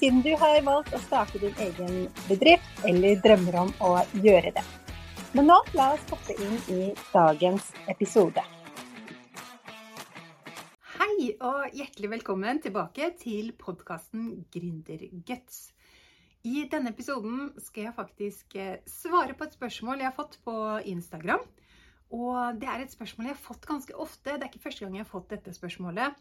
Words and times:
siden 0.00 0.22
du 0.24 0.30
har 0.40 0.62
valgt 0.64 0.94
å 0.96 1.00
starte 1.04 1.38
din 1.42 1.56
egen 1.60 2.06
bedrift 2.24 2.84
eller 2.88 3.18
drømmer 3.20 3.56
om 3.66 3.72
å 3.84 3.90
gjøre 4.24 4.52
det. 4.56 4.62
Men 5.36 5.50
nå 5.50 5.58
la 5.76 5.90
oss 5.92 6.06
hoppe 6.08 6.36
inn 6.40 6.56
i 6.72 6.78
dagens 7.12 7.68
episode. 7.92 8.40
Hei 10.96 11.34
og 11.36 11.76
hjertelig 11.76 12.14
velkommen 12.14 12.62
tilbake 12.64 13.10
til 13.20 13.52
podkasten 13.60 14.46
Gründerguts. 14.54 15.68
I 16.48 16.64
denne 16.72 16.94
episoden 16.94 17.50
skal 17.60 17.90
jeg 17.90 17.96
faktisk 17.98 18.56
eh, 18.56 18.78
svare 18.88 19.36
på 19.36 19.44
et 19.44 19.58
spørsmål 19.58 20.00
jeg 20.00 20.08
har 20.08 20.16
fått 20.16 20.38
på 20.46 20.54
Instagram. 20.88 21.44
Og 22.16 22.56
det 22.56 22.70
er 22.72 22.86
et 22.86 22.94
spørsmål 22.96 23.28
jeg 23.28 23.36
har 23.36 23.44
fått 23.44 23.68
ganske 23.68 24.00
ofte. 24.00 24.32
Det 24.32 24.46
er 24.46 24.48
ikke 24.48 24.64
første 24.64 24.86
gang 24.86 24.96
jeg 24.96 25.04
har 25.04 25.12
fått 25.12 25.28
dette 25.36 25.52
spørsmålet. 25.54 26.16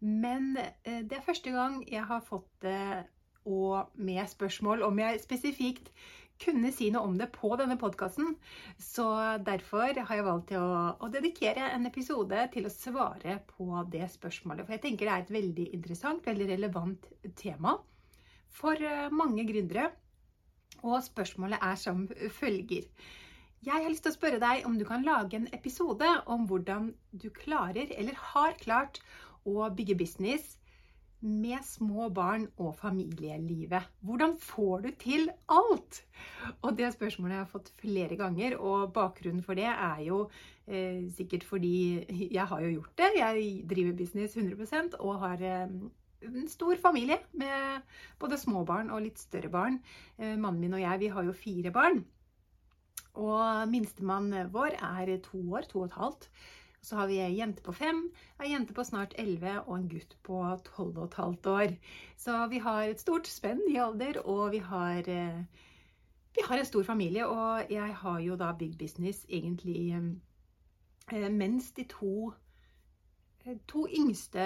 Men 0.00 0.56
eh, 0.58 1.02
det 1.04 1.18
er 1.18 1.26
første 1.26 1.52
gang 1.54 1.82
jeg 1.88 2.04
har 2.08 2.24
fått 2.26 2.48
det 2.64 3.04
og 3.44 3.90
med 4.00 4.24
spørsmål 4.28 4.82
om 4.86 4.98
jeg 5.02 5.20
spesifikt 5.20 5.90
kunne 6.40 6.70
si 6.74 6.88
noe 6.92 7.06
om 7.06 7.16
det 7.18 7.28
på 7.34 7.52
denne 7.60 7.76
podkasten. 7.80 8.34
Så 8.80 9.06
derfor 9.46 9.94
har 9.94 10.18
jeg 10.18 10.26
valgt 10.26 10.54
å, 10.58 10.66
å, 10.98 11.10
dedikere 11.12 11.68
en 11.70 11.86
episode 11.88 12.46
til 12.54 12.66
å 12.66 12.72
svare 12.72 13.38
på 13.52 13.84
det 13.92 14.08
spørsmålet. 14.16 14.66
For 14.66 14.76
jeg 14.76 14.84
tenker 14.86 15.08
det 15.08 15.14
er 15.14 15.26
et 15.26 15.34
veldig 15.36 15.66
interessant, 15.76 16.24
veldig 16.26 16.48
relevant 16.50 17.10
tema 17.38 17.76
for 18.54 18.80
eh, 18.80 19.12
mange 19.14 19.46
gründere. 19.48 19.90
Og 20.84 20.98
spørsmålet 21.04 21.62
er 21.64 21.78
som 21.80 22.04
følger. 22.40 22.88
Jeg 23.64 23.80
har 23.80 23.88
lyst 23.88 24.04
til 24.04 24.12
å 24.12 24.16
spørre 24.18 24.40
deg 24.42 24.66
om 24.68 24.74
du 24.76 24.84
kan 24.84 25.06
lage 25.06 25.38
en 25.38 25.46
episode 25.56 26.08
om 26.28 26.44
hvordan 26.50 26.90
du 27.16 27.30
klarer, 27.32 27.88
eller 27.96 28.18
har 28.34 28.58
klart, 28.60 29.00
å 29.44 29.70
bygge 29.76 29.96
business 30.00 30.54
med 31.24 31.64
små 31.64 32.10
barn 32.12 32.44
og 32.60 32.74
familielivet. 32.76 33.86
Hvordan 34.04 34.36
får 34.40 34.84
du 34.84 34.90
til 35.00 35.30
alt? 35.48 36.02
Og 36.60 36.76
det 36.76 36.90
spørsmålet 36.92 37.38
jeg 37.38 37.40
har 37.40 37.52
fått 37.52 37.70
flere 37.80 38.18
ganger, 38.20 38.58
og 38.60 38.92
bakgrunnen 38.92 39.42
for 39.44 39.56
det 39.56 39.70
er 39.70 40.02
jo 40.04 40.18
eh, 40.68 41.06
sikkert 41.16 41.46
fordi 41.48 42.04
jeg 42.28 42.46
har 42.50 42.64
jo 42.64 42.74
gjort 42.74 42.98
det. 43.00 43.12
Jeg 43.16 43.46
driver 43.70 43.96
business 43.96 44.36
100% 44.36 44.98
og 45.00 45.22
har 45.22 45.40
eh, 45.40 45.78
en 46.28 46.50
stor 46.52 46.76
familie 46.82 47.18
med 47.32 47.80
både 48.20 48.40
små 48.40 48.64
barn 48.68 48.92
og 48.92 49.06
litt 49.06 49.22
større 49.22 49.48
barn. 49.52 49.80
Eh, 50.18 50.36
mannen 50.36 50.60
min 50.60 50.76
og 50.76 50.84
jeg, 50.84 51.00
vi 51.06 51.14
har 51.14 51.24
jo 51.24 51.36
fire 51.36 51.72
barn. 51.72 52.04
Og 53.14 53.70
minstemann 53.70 54.28
vår 54.52 54.76
er 54.76 55.16
to 55.24 55.40
år, 55.54 55.70
to 55.70 55.86
og 55.86 55.88
et 55.88 55.98
halvt. 56.02 56.28
Så 56.84 56.96
har 56.96 57.06
vi 57.08 57.16
ei 57.24 57.38
jente 57.38 57.62
på 57.64 57.72
fem, 57.72 58.00
ei 58.44 58.50
jente 58.50 58.74
på 58.76 58.84
snart 58.84 59.14
elleve 59.20 59.54
og 59.62 59.76
en 59.78 59.86
gutt 59.88 60.10
på 60.26 60.40
tolv 60.66 60.98
og 60.98 61.06
et 61.06 61.14
halvt 61.16 61.46
år. 61.48 61.70
Så 62.20 62.34
vi 62.50 62.58
har 62.60 62.82
et 62.84 63.00
stort 63.00 63.28
spenn 63.30 63.62
i 63.70 63.78
alder, 63.80 64.18
og 64.20 64.50
vi 64.52 64.60
har, 64.60 65.08
eh, 65.08 65.38
vi 66.36 66.44
har 66.44 66.58
en 66.58 66.68
stor 66.68 66.84
familie. 66.84 67.24
Og 67.26 67.72
jeg 67.72 67.94
har 68.02 68.18
jo 68.20 68.36
da 68.36 68.52
big 68.52 68.76
business 68.78 69.24
egentlig 69.28 69.94
eh, 71.12 71.30
mens 71.30 71.72
de 71.72 71.84
to, 71.88 72.34
eh, 73.46 73.56
to 73.66 73.86
yngste 73.88 74.44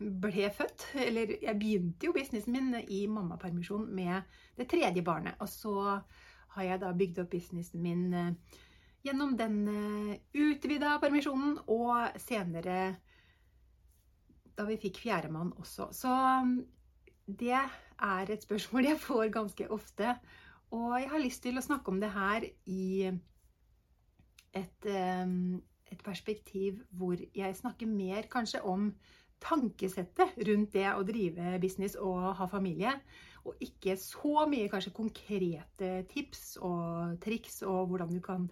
ble 0.00 0.50
født. 0.50 0.88
Eller 1.06 1.36
jeg 1.42 1.58
begynte 1.58 2.06
jo 2.06 2.12
businessen 2.12 2.52
min 2.52 2.74
i 2.88 3.06
mammapermisjon 3.06 3.86
med 3.94 4.22
det 4.56 4.68
tredje 4.68 5.02
barnet. 5.02 5.38
Og 5.38 5.48
så 5.48 6.00
har 6.48 6.62
jeg 6.62 6.80
da 6.80 6.92
bygd 6.92 7.22
opp 7.22 7.30
businessen 7.30 7.82
min 7.82 8.36
gjennom 9.02 9.34
den 9.38 9.56
eh, 9.68 10.20
utvida 10.34 10.96
permisjonen 11.02 11.56
og 11.70 12.20
senere 12.22 12.94
da 14.52 14.66
vi 14.68 14.78
fikk 14.80 15.00
fjerdemann 15.02 15.54
også. 15.58 15.88
Så 15.96 16.12
mm, 16.12 16.56
det 17.26 17.56
er 17.56 18.32
et 18.32 18.44
spørsmål 18.44 18.92
jeg 18.92 19.00
får 19.02 19.32
ganske 19.34 19.68
ofte. 19.72 20.14
Og 20.72 20.96
jeg 21.00 21.10
har 21.12 21.22
lyst 21.22 21.42
til 21.44 21.58
å 21.58 21.64
snakke 21.64 21.92
om 21.92 22.00
det 22.00 22.12
her 22.12 22.46
i 22.70 23.08
et, 24.52 24.86
eh, 24.86 25.34
et 25.92 26.04
perspektiv 26.04 26.80
hvor 26.90 27.18
jeg 27.18 27.58
snakker 27.58 27.90
mer 27.90 28.28
kanskje 28.32 28.62
om 28.64 28.92
tankesettet 29.42 30.36
rundt 30.46 30.74
det 30.76 30.86
å 30.92 31.02
drive 31.06 31.56
business 31.62 31.96
og 31.98 32.32
ha 32.38 32.46
familie. 32.46 32.94
Og 33.42 33.58
ikke 33.64 33.96
så 33.98 34.46
mye 34.46 34.70
kanskje 34.70 34.94
konkrete 34.94 35.90
tips 36.12 36.60
og 36.62 37.18
triks 37.24 37.62
og 37.66 37.90
hvordan 37.90 38.12
du 38.14 38.20
kan 38.22 38.46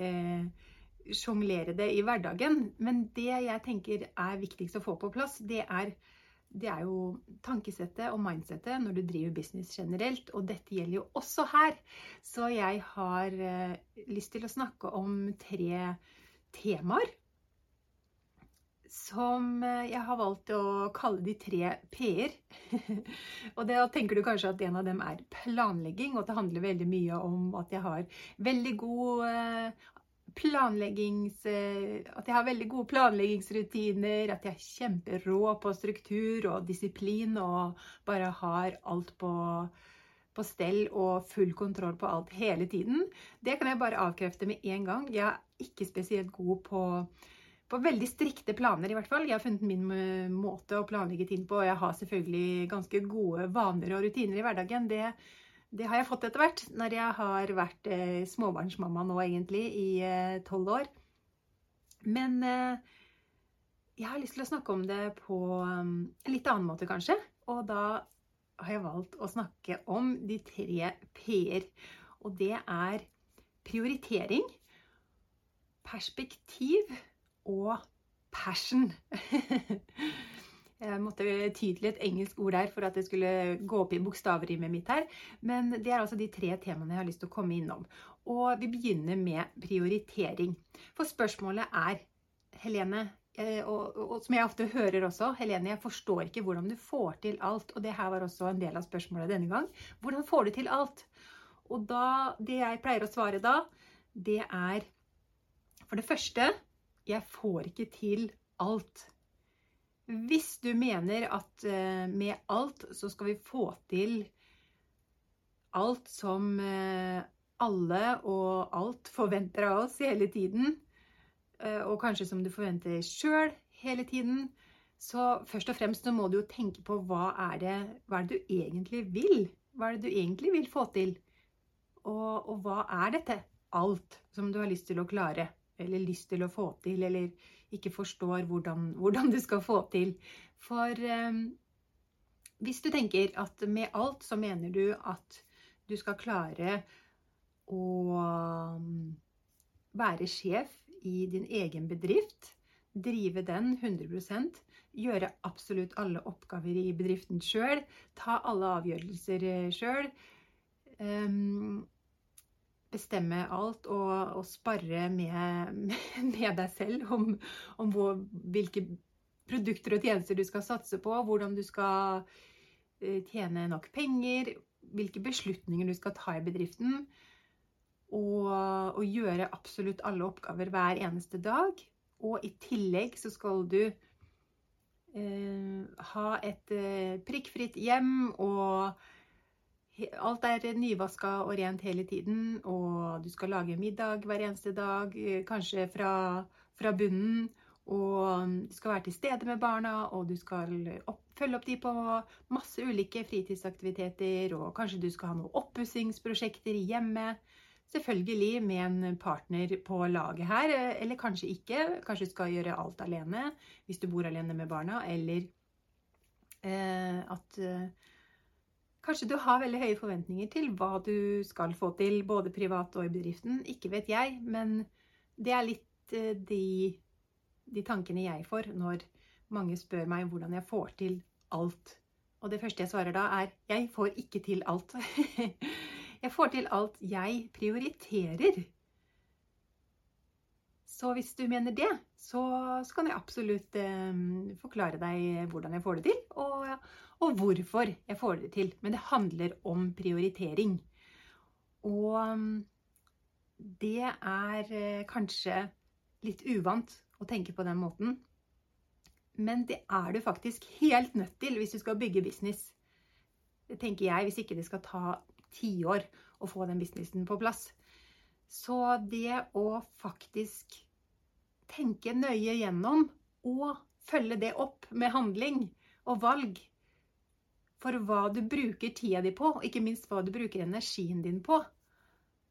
eh, 0.00 0.70
sjonglere 1.16 1.74
det 1.76 1.90
i 1.94 2.04
hverdagen. 2.06 2.62
Men 2.78 3.04
det 3.16 3.28
jeg 3.30 3.64
tenker 3.66 4.08
er 4.10 4.40
viktigst 4.40 4.80
å 4.80 4.84
få 4.84 4.96
på 5.00 5.12
plass, 5.14 5.38
det 5.46 5.62
er, 5.66 5.94
det 6.50 6.70
er 6.72 6.84
jo 6.86 6.96
tankesettet 7.46 8.08
og 8.10 8.22
mindsettet 8.24 8.82
når 8.82 8.98
du 8.98 9.02
driver 9.02 9.36
business 9.40 9.72
generelt. 9.78 10.32
Og 10.34 10.48
dette 10.50 10.76
gjelder 10.76 11.00
jo 11.00 11.06
også 11.20 11.46
her. 11.52 11.78
Så 12.26 12.50
jeg 12.54 12.82
har 12.94 13.40
eh, 13.52 13.78
lyst 14.10 14.34
til 14.36 14.46
å 14.46 14.52
snakke 14.52 14.92
om 15.00 15.22
tre 15.40 15.96
temaer 16.56 17.19
som 18.90 19.62
eh, 19.62 19.86
jeg 19.92 20.02
har 20.06 20.18
valgt 20.18 20.50
å 20.54 20.90
kalle 20.94 21.22
de 21.22 21.36
tre 21.38 21.76
p-er. 21.94 22.34
og 23.56 23.62
da 23.68 23.86
tenker 23.92 24.18
du 24.18 24.24
kanskje 24.26 24.50
at 24.50 24.64
en 24.66 24.80
av 24.80 24.88
dem 24.88 25.00
er 25.04 25.22
planlegging, 25.30 26.16
og 26.16 26.24
at 26.24 26.32
det 26.32 26.38
handler 26.40 26.66
veldig 26.66 26.90
mye 26.90 27.22
om 27.22 27.54
at 27.60 27.74
jeg 27.74 27.84
har 27.86 28.20
veldig 28.50 28.74
god 28.82 29.24
eh, 29.28 29.88
planleggings... 30.34 31.46
Eh, 31.46 32.02
at 32.10 32.26
jeg 32.26 32.34
har 32.36 32.48
veldig 32.50 32.68
gode 32.72 32.90
planleggingsrutiner, 32.90 34.34
at 34.34 34.50
jeg 34.50 34.56
er 34.58 34.66
kjemperå 34.66 35.54
på 35.62 35.74
struktur 35.78 36.50
og 36.50 36.66
disiplin 36.68 37.38
og 37.40 37.78
bare 38.08 38.34
har 38.42 38.78
alt 38.90 39.14
på, 39.22 39.32
på 40.34 40.46
stell 40.46 40.86
og 40.90 41.30
full 41.30 41.54
kontroll 41.54 41.98
på 42.00 42.10
alt 42.10 42.34
hele 42.42 42.66
tiden. 42.70 43.06
Det 43.38 43.58
kan 43.60 43.70
jeg 43.70 43.82
bare 43.82 44.02
avkrefte 44.08 44.50
med 44.50 44.66
en 44.66 44.88
gang. 44.94 45.12
Jeg 45.14 45.28
er 45.30 45.68
ikke 45.70 45.86
spesielt 45.86 46.34
god 46.34 46.64
på 46.66 46.88
på 47.70 47.78
veldig 47.82 48.08
strikte 48.10 48.54
planer, 48.58 48.90
i 48.90 48.96
hvert 48.98 49.10
fall. 49.10 49.26
Jeg 49.28 49.36
har 49.36 49.42
funnet 49.42 49.66
min 49.66 49.84
eh, 49.94 50.30
måte 50.32 50.80
å 50.80 50.86
planlegge 50.88 51.28
ting 51.30 51.44
på, 51.48 51.60
og 51.60 51.68
jeg 51.68 51.78
har 51.78 51.98
selvfølgelig 51.98 52.70
ganske 52.72 53.02
gode 53.06 53.46
vaner 53.54 53.94
og 53.96 54.06
rutiner 54.06 54.40
i 54.40 54.44
hverdagen. 54.44 54.88
Det, 54.90 55.04
det 55.70 55.86
har 55.90 56.00
jeg 56.00 56.08
fått 56.08 56.26
etter 56.26 56.42
hvert, 56.42 56.64
når 56.74 56.96
jeg 56.98 57.18
har 57.20 57.52
vært 57.60 57.90
eh, 57.94 58.22
småbarnsmamma 58.30 59.06
nå 59.06 59.20
egentlig 59.22 59.64
i 59.78 59.90
eh, 60.02 60.40
tolv 60.46 60.66
eh, 60.66 60.80
år. 60.80 60.90
Men 62.10 62.40
eh, 62.42 62.96
jeg 64.00 64.08
har 64.08 64.22
lyst 64.22 64.38
til 64.38 64.46
å 64.46 64.48
snakke 64.48 64.74
om 64.74 64.82
det 64.88 65.02
på 65.20 65.38
um, 65.60 65.92
en 66.08 66.32
litt 66.32 66.46
annen 66.48 66.66
måte, 66.66 66.88
kanskje. 66.88 67.18
Og 67.52 67.66
da 67.68 67.82
har 68.60 68.72
jeg 68.72 68.84
valgt 68.84 69.18
å 69.20 69.28
snakke 69.28 69.82
om 69.92 70.14
de 70.26 70.38
tre 70.44 70.94
p-er. 71.16 71.68
Og 72.24 72.34
det 72.40 72.56
er 72.58 73.04
prioritering, 73.68 74.46
perspektiv 75.84 76.88
og 77.50 77.80
passion. 78.32 78.88
Jeg 80.80 80.96
måtte 81.04 81.24
tydelig 81.52 81.90
et 81.90 81.98
engelsk 82.06 82.38
ord 82.40 82.54
der 82.56 82.70
for 82.72 82.86
at 82.86 82.94
det 82.96 83.02
skulle 83.04 83.58
gå 83.68 83.80
opp 83.82 83.90
i 83.92 84.00
bokstavrimet 84.00 84.72
mitt 84.72 84.88
her. 84.88 85.04
Men 85.44 85.74
det 85.74 85.92
er 85.92 85.98
altså 85.98 86.16
de 86.16 86.30
tre 86.32 86.54
temaene 86.62 86.94
jeg 86.94 87.02
har 87.02 87.08
lyst 87.08 87.20
til 87.20 87.28
å 87.28 87.34
komme 87.34 87.58
innom. 87.58 87.82
Og 88.32 88.54
vi 88.62 88.70
begynner 88.72 89.18
med 89.20 89.60
prioritering. 89.60 90.54
For 90.96 91.08
spørsmålet 91.08 91.76
er, 91.82 92.00
Helene, 92.62 93.02
og, 93.40 93.92
og, 93.96 94.00
og, 94.06 94.16
som 94.24 94.36
jeg 94.36 94.46
ofte 94.48 94.68
hører 94.72 95.04
også, 95.10 95.34
Helene, 95.38 95.74
jeg 95.74 95.82
forstår 95.84 96.22
ikke 96.28 96.46
hvordan 96.48 96.72
du 96.72 96.78
får 96.80 97.20
til 97.26 97.36
alt. 97.44 97.76
Og 97.76 97.84
det 97.84 97.94
her 97.98 98.14
var 98.14 98.24
også 98.24 98.48
en 98.48 98.64
del 98.64 98.80
av 98.80 98.88
spørsmålet 98.88 99.34
denne 99.34 99.52
gang. 99.52 99.68
Hvordan 100.00 100.24
får 100.32 100.48
du 100.48 100.54
til 100.56 100.72
alt? 100.72 101.04
Og 101.70 101.84
da, 101.92 102.06
det 102.40 102.56
jeg 102.62 102.80
pleier 102.82 103.04
å 103.04 103.12
svare 103.12 103.42
da, 103.42 103.60
det 104.16 104.40
er 104.48 104.88
for 105.86 106.00
det 106.00 106.08
første 106.08 106.48
jeg 107.10 107.26
får 107.30 107.70
ikke 107.70 107.88
til 107.94 108.28
alt. 108.60 109.06
Hvis 110.10 110.58
du 110.64 110.72
mener 110.74 111.28
at 111.30 111.64
eh, 111.68 112.06
med 112.10 112.46
alt 112.50 112.88
så 112.96 113.10
skal 113.12 113.30
vi 113.30 113.36
få 113.46 113.68
til 113.90 114.24
alt 115.78 116.08
som 116.10 116.56
eh, 116.58 117.20
alle 117.62 118.04
og 118.26 118.74
alt 118.74 119.10
forventer 119.12 119.68
av 119.68 119.84
oss 119.84 120.00
hele 120.02 120.26
tiden, 120.32 120.74
eh, 121.62 121.82
og 121.84 122.00
kanskje 122.02 122.26
som 122.26 122.42
du 122.42 122.50
forventer 122.50 122.98
sjøl 123.06 123.52
hele 123.82 124.04
tiden, 124.08 124.48
så 125.00 125.40
først 125.48 125.70
og 125.72 125.78
fremst 125.78 126.04
så 126.04 126.12
må 126.12 126.28
du 126.28 126.40
jo 126.40 126.48
tenke 126.50 126.82
på 126.84 126.98
hva 127.08 127.30
er, 127.52 127.56
det, 127.62 127.78
hva 128.10 128.20
er 128.20 128.28
det 128.28 128.40
du 128.40 128.54
egentlig 128.60 129.06
vil 129.14 129.48
Hva 129.78 129.92
er 129.92 129.96
det 129.96 130.10
du 130.10 130.18
egentlig 130.18 130.50
vil 130.52 130.66
få 130.68 130.82
til? 130.92 131.14
Og, 132.02 132.48
og 132.50 132.56
hva 132.64 132.82
er 133.04 133.12
dette 133.14 133.36
alt 133.78 134.18
som 134.34 134.50
du 134.52 134.58
har 134.58 134.68
lyst 134.68 134.88
til 134.90 134.98
å 135.00 135.06
klare? 135.08 135.46
Eller 135.80 136.04
lyst 136.04 136.28
til 136.30 136.44
å 136.44 136.52
få 136.52 136.68
til, 136.84 137.02
eller 137.06 137.30
ikke 137.74 137.92
forstår 137.94 138.44
hvordan, 138.50 138.92
hvordan 139.00 139.30
du 139.32 139.38
skal 139.40 139.62
få 139.64 139.80
til. 139.92 140.14
For 140.60 140.92
eh, 140.92 141.42
hvis 142.60 142.82
du 142.84 142.90
tenker 142.92 143.32
at 143.40 143.62
med 143.68 143.94
alt 143.96 144.24
så 144.26 144.36
mener 144.36 144.72
du 144.74 144.90
at 144.92 145.42
du 145.88 145.96
skal 145.98 146.18
klare 146.20 146.82
å 147.70 147.84
um, 148.14 149.12
være 149.96 150.26
sjef 150.28 150.72
i 151.06 151.24
din 151.30 151.46
egen 151.46 151.88
bedrift, 151.90 152.52
drive 152.92 153.42
den 153.46 153.76
100% 153.78 154.60
gjøre 155.00 155.30
absolutt 155.46 155.94
alle 156.02 156.22
oppgaver 156.26 156.76
i 156.76 156.90
bedriften 156.96 157.40
sjøl, 157.42 157.82
ta 158.18 158.40
alle 158.50 158.74
avgjørelser 158.80 159.46
sjøl, 159.74 160.10
um, 160.98 161.86
bestemme 162.90 163.44
alt 163.54 163.86
og, 163.90 164.36
og 164.40 164.44
spare 164.46 165.08
med, 165.12 165.90
med, 166.34 166.50
deg 166.58 166.68
selv 166.74 167.12
om, 167.14 167.30
om 167.82 167.92
hvor, 167.94 168.18
hvilke 168.30 168.84
produkter 169.50 169.96
og 169.96 170.04
tjenester 170.06 170.38
du 170.38 170.44
skal 170.46 170.64
satse 170.66 171.00
på, 171.02 171.14
hvordan 171.26 171.56
du 171.56 171.62
skal 171.66 172.22
eh, 173.02 173.22
tjene 173.30 173.68
nok 173.70 173.90
penger, 173.94 174.54
hvilke 174.94 175.22
beslutninger 175.22 175.86
du 175.90 175.94
skal 175.96 176.14
ta 176.16 176.36
i 176.38 176.44
bedriften. 176.44 177.04
Og, 178.10 178.50
og 178.50 179.04
gjøre 179.06 179.52
absolutt 179.54 180.00
alle 180.02 180.26
oppgaver 180.26 180.72
hver 180.74 180.98
eneste 180.98 181.38
dag. 181.42 181.78
Og 182.26 182.42
i 182.44 182.50
tillegg 182.60 183.14
så 183.18 183.30
skal 183.30 183.62
du 183.70 183.82
eh, 185.14 185.80
ha 186.12 186.28
et 186.42 186.74
eh, 186.74 187.22
prikkfritt 187.26 187.78
hjem, 187.78 188.34
og 188.42 188.90
alt 190.18 190.44
er 190.44 190.76
nyvaska 190.78 191.40
og 191.44 191.54
rent 191.58 191.82
hele 191.86 192.04
tiden. 192.08 192.60
Og 192.64 193.22
du 193.24 193.30
skal 193.32 193.54
lage 193.54 193.78
middag 193.80 194.26
hver 194.26 194.46
eneste 194.46 194.72
dag, 194.76 195.16
eh, 195.16 195.44
kanskje 195.46 195.88
fra, 195.92 196.44
fra 196.78 196.92
bunnen. 196.92 197.48
Og 197.90 198.50
du 198.68 198.74
skal 198.74 198.92
være 198.92 199.04
til 199.08 199.12
stede 199.12 199.46
med 199.46 199.58
barna, 199.58 200.04
og 200.14 200.28
du 200.28 200.36
skal 200.36 201.00
opp, 201.10 201.22
følge 201.38 201.56
opp 201.56 201.64
de 201.66 201.76
på 201.80 201.92
masse 202.54 202.84
ulike 202.84 203.24
fritidsaktiviteter. 203.26 204.54
Og 204.54 204.74
kanskje 204.76 205.00
du 205.02 205.10
skal 205.10 205.32
ha 205.32 205.38
noen 205.40 205.58
oppussingsprosjekter 205.58 206.76
i 206.76 206.86
hjemmet. 206.92 207.40
Selvfølgelig 207.90 208.62
med 208.62 208.84
en 208.84 209.16
partner 209.18 209.72
på 209.82 210.04
laget 210.06 210.46
her, 210.46 210.74
eller 211.02 211.18
kanskje 211.18 211.50
ikke. 211.50 212.02
Kanskje 212.06 212.28
du 212.28 212.30
skal 212.30 212.52
gjøre 212.54 212.76
alt 212.78 213.00
alene 213.02 213.48
hvis 213.88 213.98
du 213.98 214.06
bor 214.12 214.28
alene 214.28 214.54
med 214.54 214.70
barna, 214.70 215.02
eller 215.10 215.48
eh, 216.62 217.18
at 217.34 217.58
eh, 217.58 217.88
Kanskje 219.10 219.26
du 219.26 219.40
har 219.42 219.58
veldig 219.58 219.78
høye 219.82 219.94
forventninger 219.98 220.46
til 220.52 220.68
hva 220.78 221.00
du 221.02 221.42
skal 221.42 221.72
få 221.74 221.88
til, 221.98 222.20
både 222.22 222.52
privat 222.54 222.94
og 222.94 223.08
i 223.08 223.10
bedriften. 223.10 223.56
Ikke 223.66 223.90
vet 223.90 224.06
jeg, 224.06 224.36
men 224.46 224.84
det 225.34 225.50
er 225.50 225.64
litt 225.66 226.14
eh, 226.14 226.36
de, 226.38 226.92
de 227.74 227.82
tankene 227.88 228.28
jeg 228.28 228.44
får 228.46 228.68
når 228.70 229.02
mange 229.50 229.74
spør 229.80 230.06
meg 230.06 230.28
hvordan 230.30 230.54
jeg 230.54 230.66
får 230.68 230.94
til 231.02 231.18
alt. 231.58 231.96
Og 232.38 232.54
det 232.54 232.60
første 232.62 232.86
jeg 232.86 232.92
svarer 232.92 233.16
da, 233.18 233.26
er 233.40 233.50
'jeg 233.66 233.90
får 233.90 234.14
ikke 234.14 234.44
til 234.46 234.62
alt'. 234.62 234.94
Jeg 236.22 236.32
får 236.32 236.46
til 236.52 236.66
alt 236.70 236.96
jeg 237.00 237.48
prioriterer. 237.56 238.64
Så 240.86 241.14
hvis 241.16 241.34
du 241.34 241.46
mener 241.48 241.72
det, 241.72 241.88
så, 242.16 242.42
så 242.84 242.94
kan 242.94 243.06
jeg 243.06 243.16
absolutt 243.16 243.76
eh, 243.76 244.12
forklare 244.60 245.00
deg 245.00 245.48
hvordan 245.48 245.72
jeg 245.72 245.82
får 245.82 245.94
det 245.94 246.04
til, 246.04 246.18
og, 246.30 246.66
og, 247.20 247.36
hvorfor 247.36 247.90
jeg 247.90 248.18
får 248.18 248.40
det 248.40 248.52
til. 248.52 248.72
Men 248.80 248.92
det 248.92 249.06
handler 249.10 249.56
om 249.64 249.90
prioritering. 249.96 250.78
Og 251.84 252.38
det 253.80 254.08
er 254.08 254.72
eh, 254.72 255.06
kanskje 255.08 255.66
litt 256.24 256.42
uvant 256.48 256.92
å 257.20 257.28
tenke 257.28 257.52
på 257.56 257.64
den 257.66 257.80
måten. 257.80 258.16
Men 259.40 259.64
det 259.68 259.82
er 259.88 260.12
du 260.12 260.20
faktisk 260.24 260.64
helt 260.80 261.14
nødt 261.16 261.36
til 261.40 261.56
hvis 261.60 261.76
du 261.76 261.78
skal 261.80 261.98
bygge 262.00 262.24
business. 262.24 262.72
Det 263.68 263.78
tenker 263.80 264.08
jeg, 264.08 264.26
hvis 264.26 264.40
ikke 264.42 264.56
det 264.58 264.66
skal 264.66 264.82
ta 264.84 265.14
tiår 265.56 266.04
å 266.40 266.48
få 266.48 266.66
den 266.68 266.80
businessen 266.80 267.26
på 267.28 267.38
plass. 267.40 267.68
Så 268.50 268.98
det 269.06 269.44
å 269.54 269.80
faktisk 270.00 270.74
tenke 271.70 272.16
nøye 272.16 272.56
gjennom 272.58 273.06
og 273.46 273.78
følge 274.10 274.40
det 274.42 274.56
opp 274.58 274.88
med 274.90 275.14
handling 275.14 275.62
og 276.10 276.20
valg 276.24 276.58
for 277.80 277.96
hva 278.06 278.26
du 278.32 278.42
bruker 278.44 278.94
tida 278.96 279.22
di 279.24 279.32
på, 279.36 279.54
og 279.56 279.64
ikke 279.64 279.82
minst 279.84 280.08
hva 280.10 280.22
du 280.24 280.32
bruker 280.34 280.64
energien 280.64 281.22
din 281.24 281.40
på, 281.44 281.60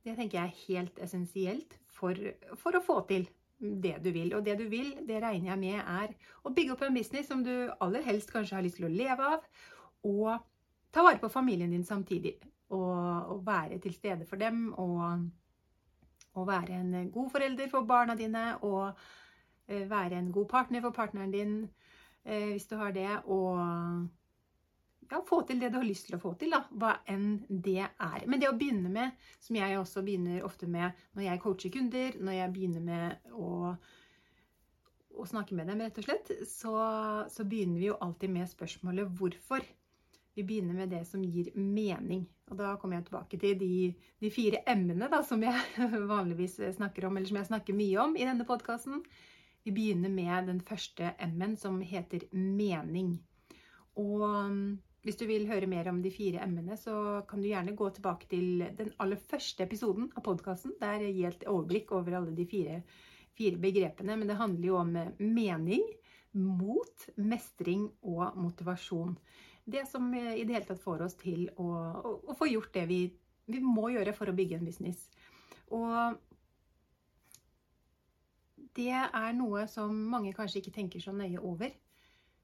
det 0.06 0.16
tenker 0.18 0.40
jeg 0.40 0.48
er 0.48 0.62
helt 0.68 1.02
essensielt 1.04 1.76
for, 1.94 2.18
for 2.58 2.78
å 2.78 2.84
få 2.84 3.02
til 3.10 3.28
det 3.60 3.98
du 4.04 4.12
vil. 4.16 4.31
Og 4.38 4.46
det 4.46 4.56
du 4.60 4.66
vil, 4.72 4.94
det 5.08 5.20
regner 5.22 5.52
jeg 5.52 5.62
med 5.62 5.81
er 5.81 6.14
å 6.44 6.54
bygge 6.56 6.76
opp 6.76 6.86
en 6.88 6.96
business 6.96 7.28
som 7.30 7.44
du 7.46 7.54
aller 7.80 8.06
helst 8.06 8.31
kanskje 8.34 8.58
har 8.58 8.66
lyst 8.66 8.80
til 8.80 8.88
å 8.88 8.94
leve 8.94 9.34
av, 9.36 9.44
og 10.08 10.31
ta 10.96 11.04
vare 11.06 11.22
på 11.22 11.30
familien 11.30 11.76
din 11.76 11.86
samtidig 11.86 12.38
og, 12.70 13.34
og 13.34 13.46
være 13.46 13.80
til 13.84 13.94
stede 13.94 14.26
for 14.30 14.36
dem. 14.42 14.74
Og, 14.74 15.30
og, 16.34 16.48
være 16.48 16.80
en 16.80 17.12
god 17.12 17.30
forelder 17.30 17.70
for 17.70 17.81
barna 17.86 18.16
dine. 18.16 18.58
Og 18.62 18.88
uh, 19.72 19.90
være 19.90 20.20
en 20.20 20.31
god 20.31 20.46
partner 20.46 20.81
for 20.81 20.96
partneren 20.96 21.31
din, 21.31 21.70
uh, 22.26 22.50
hvis 22.54 22.68
du 22.68 22.78
har 22.78 22.92
det. 22.92 23.10
Og 23.26 24.08
ja, 25.10 25.22
få 25.26 25.42
til 25.48 25.60
det 25.62 25.72
du 25.74 25.80
har 25.80 25.88
lyst 25.88 26.08
til 26.08 26.18
å 26.18 26.22
få 26.22 26.34
til, 26.40 26.54
da, 26.54 26.62
hva 26.82 27.00
enn 27.10 27.40
det 27.50 27.82
er. 27.82 28.26
Men 28.30 28.42
det 28.42 28.50
å 28.50 28.58
begynne 28.58 28.92
med, 28.94 29.18
som 29.42 29.58
jeg 29.58 29.80
også 29.80 30.04
begynner 30.06 30.46
ofte 30.46 30.70
med 30.70 30.98
når 31.18 31.26
jeg 31.26 31.42
coacher 31.44 31.74
kunder, 31.74 32.20
når 32.20 32.38
jeg 32.38 32.54
begynner 32.56 32.86
med 32.86 33.34
å, 33.34 33.74
å 35.18 35.28
snakke 35.30 35.58
med 35.58 35.72
dem, 35.72 35.82
rett 35.86 35.98
og 36.02 36.08
slett, 36.08 36.34
så, 36.50 36.74
så 37.32 37.46
begynner 37.46 37.82
vi 37.82 37.90
jo 37.90 37.98
alltid 38.06 38.34
med 38.36 38.52
spørsmålet 38.52 39.16
hvorfor. 39.20 39.66
Vi 40.38 40.46
begynner 40.46 40.78
med 40.78 40.94
det 40.94 41.02
som 41.10 41.24
gir 41.26 41.50
mening. 41.58 42.28
Og 42.50 42.58
da 42.62 42.76
kommer 42.80 43.00
jeg 43.00 43.10
tilbake 43.10 43.40
til 43.42 43.58
de, 43.60 43.74
de 44.22 44.30
fire 44.34 44.62
m-ene 44.72 45.10
som 45.28 45.42
jeg 45.44 45.90
vanligvis 46.14 46.60
snakker 46.78 47.10
om, 47.10 47.18
eller 47.18 47.30
som 47.30 47.42
jeg 47.42 47.50
snakker 47.50 47.78
mye 47.78 48.06
om 48.06 48.16
i 48.18 48.28
denne 48.30 48.48
podkasten. 48.48 49.02
Vi 49.66 49.74
begynner 49.76 50.10
med 50.14 50.48
den 50.48 50.62
første 50.66 51.12
m-en, 51.26 51.58
som 51.60 51.82
heter 51.84 52.24
mening. 52.32 53.18
Og 54.00 54.80
hvis 55.10 55.20
du 55.20 55.26
vil 55.26 55.50
høre 55.50 55.68
mer 55.70 55.90
om 55.90 56.00
de 56.06 56.14
fire 56.14 56.45
m-ene, 56.45 56.78
så 56.78 57.26
kan 57.28 57.42
du 57.42 57.50
gjerne 57.50 57.76
gå 57.78 57.90
tilbake 57.98 58.30
til 58.30 58.64
den 58.78 58.94
aller 59.02 59.18
første 59.18 59.66
episoden 59.66 60.12
av 60.14 60.24
podkasten. 60.26 60.78
Der 60.78 61.02
gir 61.02 61.24
jeg 61.26 61.33
et 61.33 61.48
overblikk 61.50 61.92
over 61.98 62.19
alle 62.19 62.36
de 62.38 62.45
fire, 62.50 62.83
fire 63.38 63.57
begrepene. 63.57 64.16
Men 64.16 64.30
det 64.30 64.38
handler 64.38 64.69
jo 64.69 64.80
om 64.83 64.95
mening, 65.18 65.86
mot, 66.38 67.10
mestring 67.18 67.88
og 68.06 68.38
motivasjon 68.38 69.18
det 69.69 69.86
som 69.90 70.14
i 70.14 70.44
det 70.44 70.54
hele 70.54 70.66
tatt 70.66 70.81
får 70.81 71.04
oss 71.06 71.18
til 71.19 71.48
å, 71.57 71.68
å, 71.68 72.14
å 72.31 72.38
få 72.38 72.50
gjort 72.50 72.74
det 72.76 72.86
vi, 72.90 73.02
vi, 73.50 73.62
må 73.64 73.90
gjøre 73.94 74.16
for 74.18 74.31
å 74.31 74.36
bygge 74.36 74.60
en 74.60 74.66
business. 74.68 75.06
Og 75.76 76.18
det 78.78 78.95
er 78.95 79.38
noe 79.38 79.66
som 79.69 79.94
mange 80.12 80.33
kanskje 80.38 80.64
ikke 80.64 80.76
tenker 80.80 81.04
så 81.04 81.14
nøye 81.16 81.42
over 81.42 81.69
eh, 81.69 81.89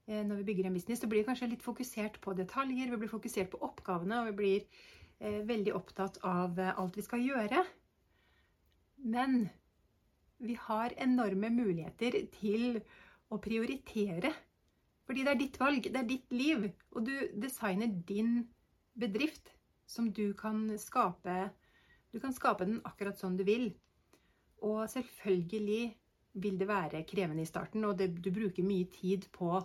når 0.06 0.40
vi 0.40 0.46
bygger 0.50 0.68
en 0.68 0.76
business. 0.76 1.00
Så 1.02 1.08
blir 1.10 1.22
vi 1.22 1.28
kanskje 1.28 1.50
litt 1.50 1.64
fokusert 1.64 2.20
på 2.22 2.34
detaljer, 2.38 2.90
vi 2.92 3.00
blir 3.02 3.10
fokusert 3.10 3.50
på 3.52 3.60
oppgavene, 3.66 4.20
og 4.20 4.30
vi 4.30 4.36
blir 4.40 4.66
eh, 5.18 5.40
veldig 5.48 5.74
opptatt 5.74 6.20
av 6.26 6.58
eh, 6.62 6.74
alt 6.78 6.98
vi 6.98 7.04
skal 7.06 7.24
gjøre. 7.24 7.64
Men 9.06 9.48
vi 10.38 10.56
har 10.66 10.94
enorme 11.00 11.50
muligheter 11.50 12.18
til 12.34 12.80
å 13.32 13.40
prioritere 13.42 14.34
fordi 15.06 15.22
det 15.22 15.30
er 15.32 15.38
ditt 15.38 15.58
valg, 15.60 15.84
det 15.86 16.00
er 16.00 16.08
ditt 16.08 16.32
liv. 16.34 16.64
Og 16.98 17.04
du 17.06 17.12
designer 17.38 17.92
din 18.08 18.40
bedrift 18.98 19.52
som 19.86 20.08
du 20.10 20.32
kan 20.34 20.64
skape. 20.82 21.36
Du 22.10 22.18
kan 22.18 22.34
skape 22.34 22.66
den 22.66 22.80
akkurat 22.88 23.18
sånn 23.20 23.36
du 23.38 23.44
vil. 23.46 23.68
Og 24.66 24.82
selvfølgelig 24.90 25.94
vil 26.42 26.58
det 26.58 26.68
være 26.68 27.04
krevende 27.08 27.44
i 27.44 27.48
starten, 27.48 27.86
og 27.86 27.96
det, 28.00 28.10
du 28.18 28.32
bruker 28.34 28.66
mye 28.66 28.88
tid 28.92 29.28
på 29.32 29.60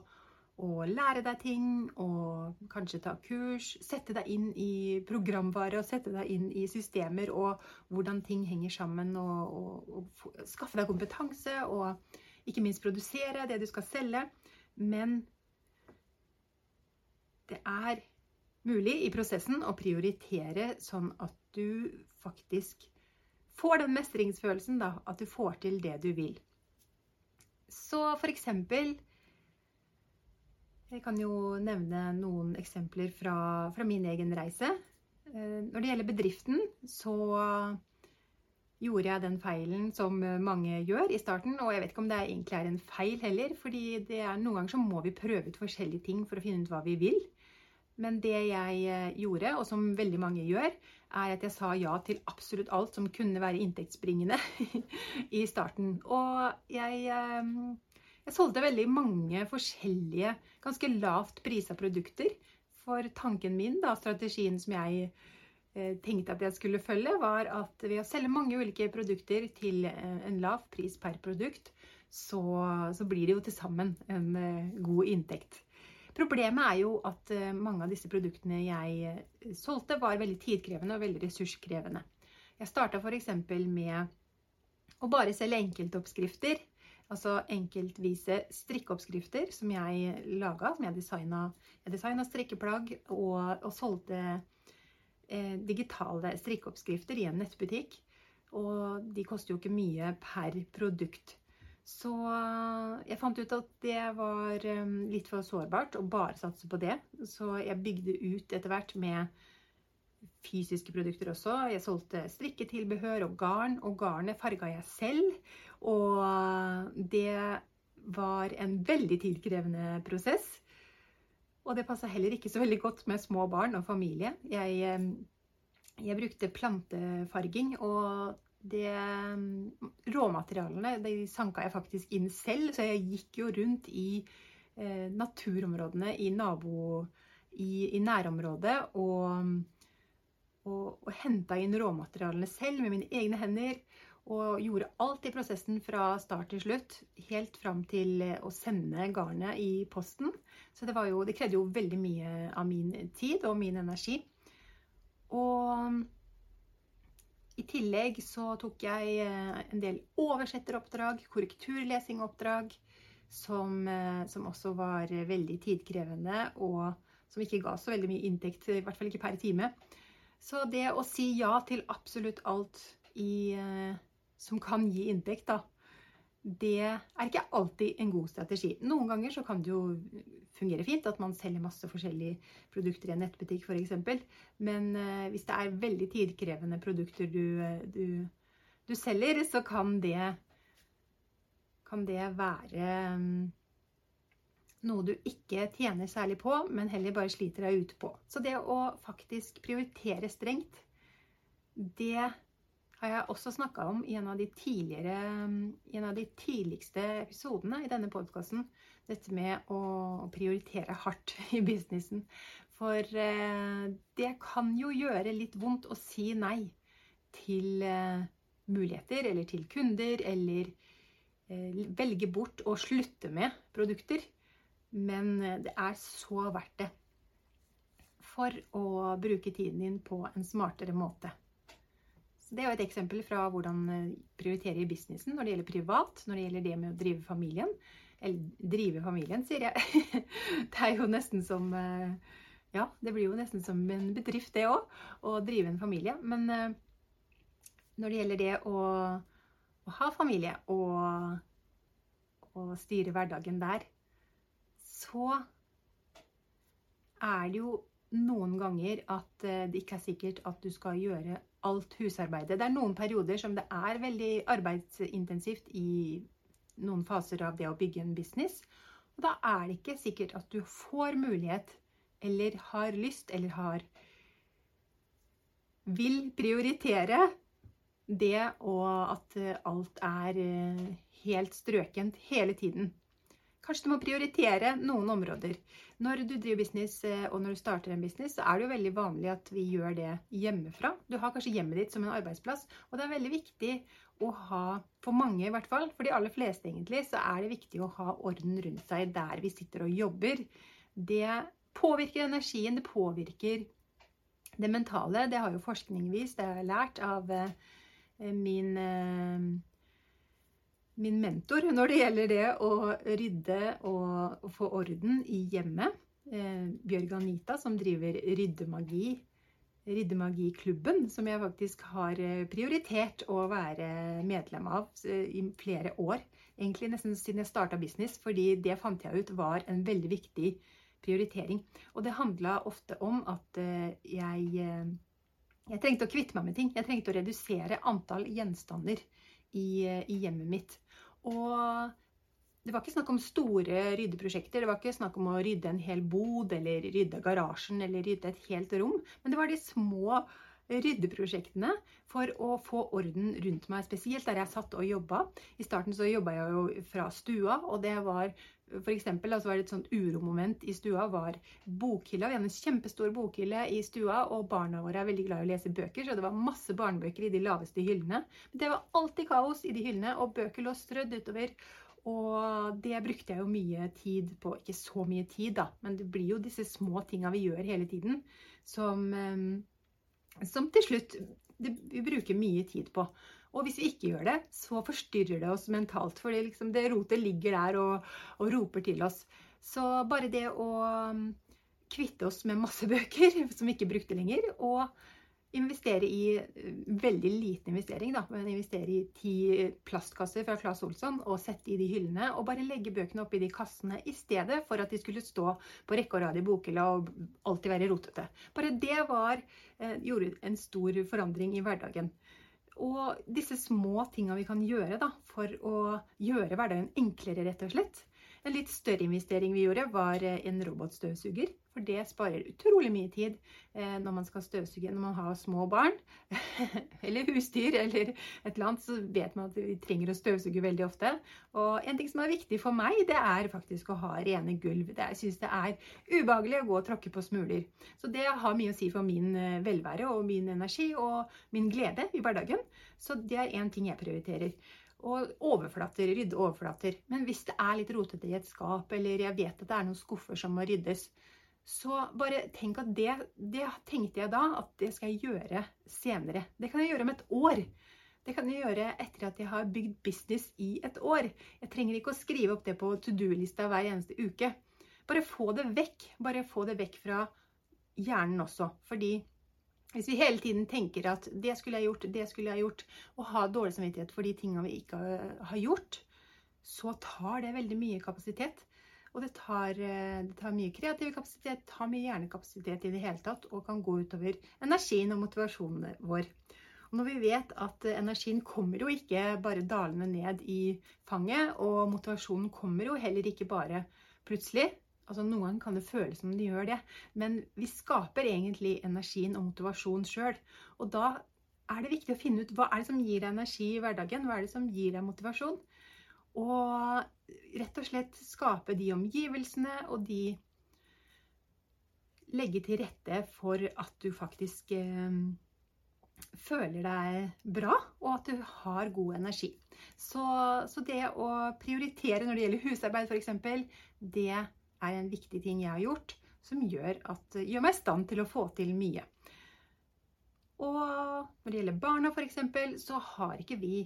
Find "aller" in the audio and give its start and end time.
296.18-296.36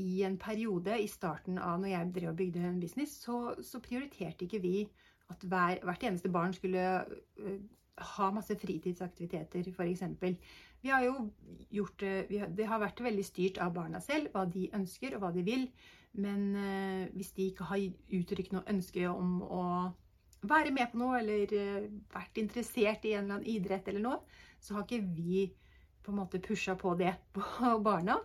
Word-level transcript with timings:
i 0.00 0.22
en 0.26 0.38
periode 0.40 0.96
i 1.02 1.08
starten 1.10 1.58
av 1.60 1.80
når 1.80 1.92
jeg 1.92 2.12
drev 2.16 2.32
og 2.32 2.38
bygde 2.38 2.64
en 2.66 2.80
business, 2.82 3.18
så, 3.24 3.54
så 3.62 3.82
prioriterte 3.84 4.46
ikke 4.46 4.62
vi 4.62 4.74
at 5.30 5.44
hver, 5.46 5.82
hvert 5.86 6.06
eneste 6.08 6.32
barn 6.32 6.54
skulle 6.56 6.86
uh, 7.04 7.56
ha 8.16 8.30
masse 8.34 8.56
fritidsaktiviteter, 8.58 9.70
f.eks. 9.70 10.04
Vi 10.80 10.90
har 10.90 11.04
jo 11.04 11.28
gjort 11.70 12.02
uh, 12.06 12.46
Det 12.56 12.66
har 12.66 12.82
vært 12.82 13.02
veldig 13.04 13.26
styrt 13.26 13.60
av 13.62 13.74
barna 13.76 14.00
selv, 14.02 14.32
hva 14.34 14.46
de 14.50 14.70
ønsker 14.74 15.14
og 15.14 15.24
hva 15.24 15.32
de 15.36 15.44
vil. 15.46 15.68
Men 16.18 16.46
uh, 16.56 17.04
hvis 17.14 17.34
de 17.36 17.50
ikke 17.50 17.68
har 17.70 17.84
uttrykt 18.18 18.56
noe 18.56 18.66
ønske 18.72 19.04
om 19.10 19.42
å 19.46 19.64
være 20.42 20.72
med 20.72 20.92
på 20.92 21.00
noe, 21.00 21.18
eller 21.20 21.88
vært 22.12 22.38
interessert 22.40 23.04
i 23.04 23.14
en 23.14 23.24
eller 23.24 23.40
annen 23.40 23.50
idrett 23.50 23.88
eller 23.88 24.04
noe, 24.04 24.20
så 24.60 24.76
har 24.76 24.86
ikke 24.86 25.04
vi 25.16 25.48
på 26.04 26.12
en 26.12 26.20
måte 26.22 26.40
pusha 26.42 26.76
på 26.80 26.94
det 27.00 27.12
på 27.36 27.74
barna. 27.84 28.20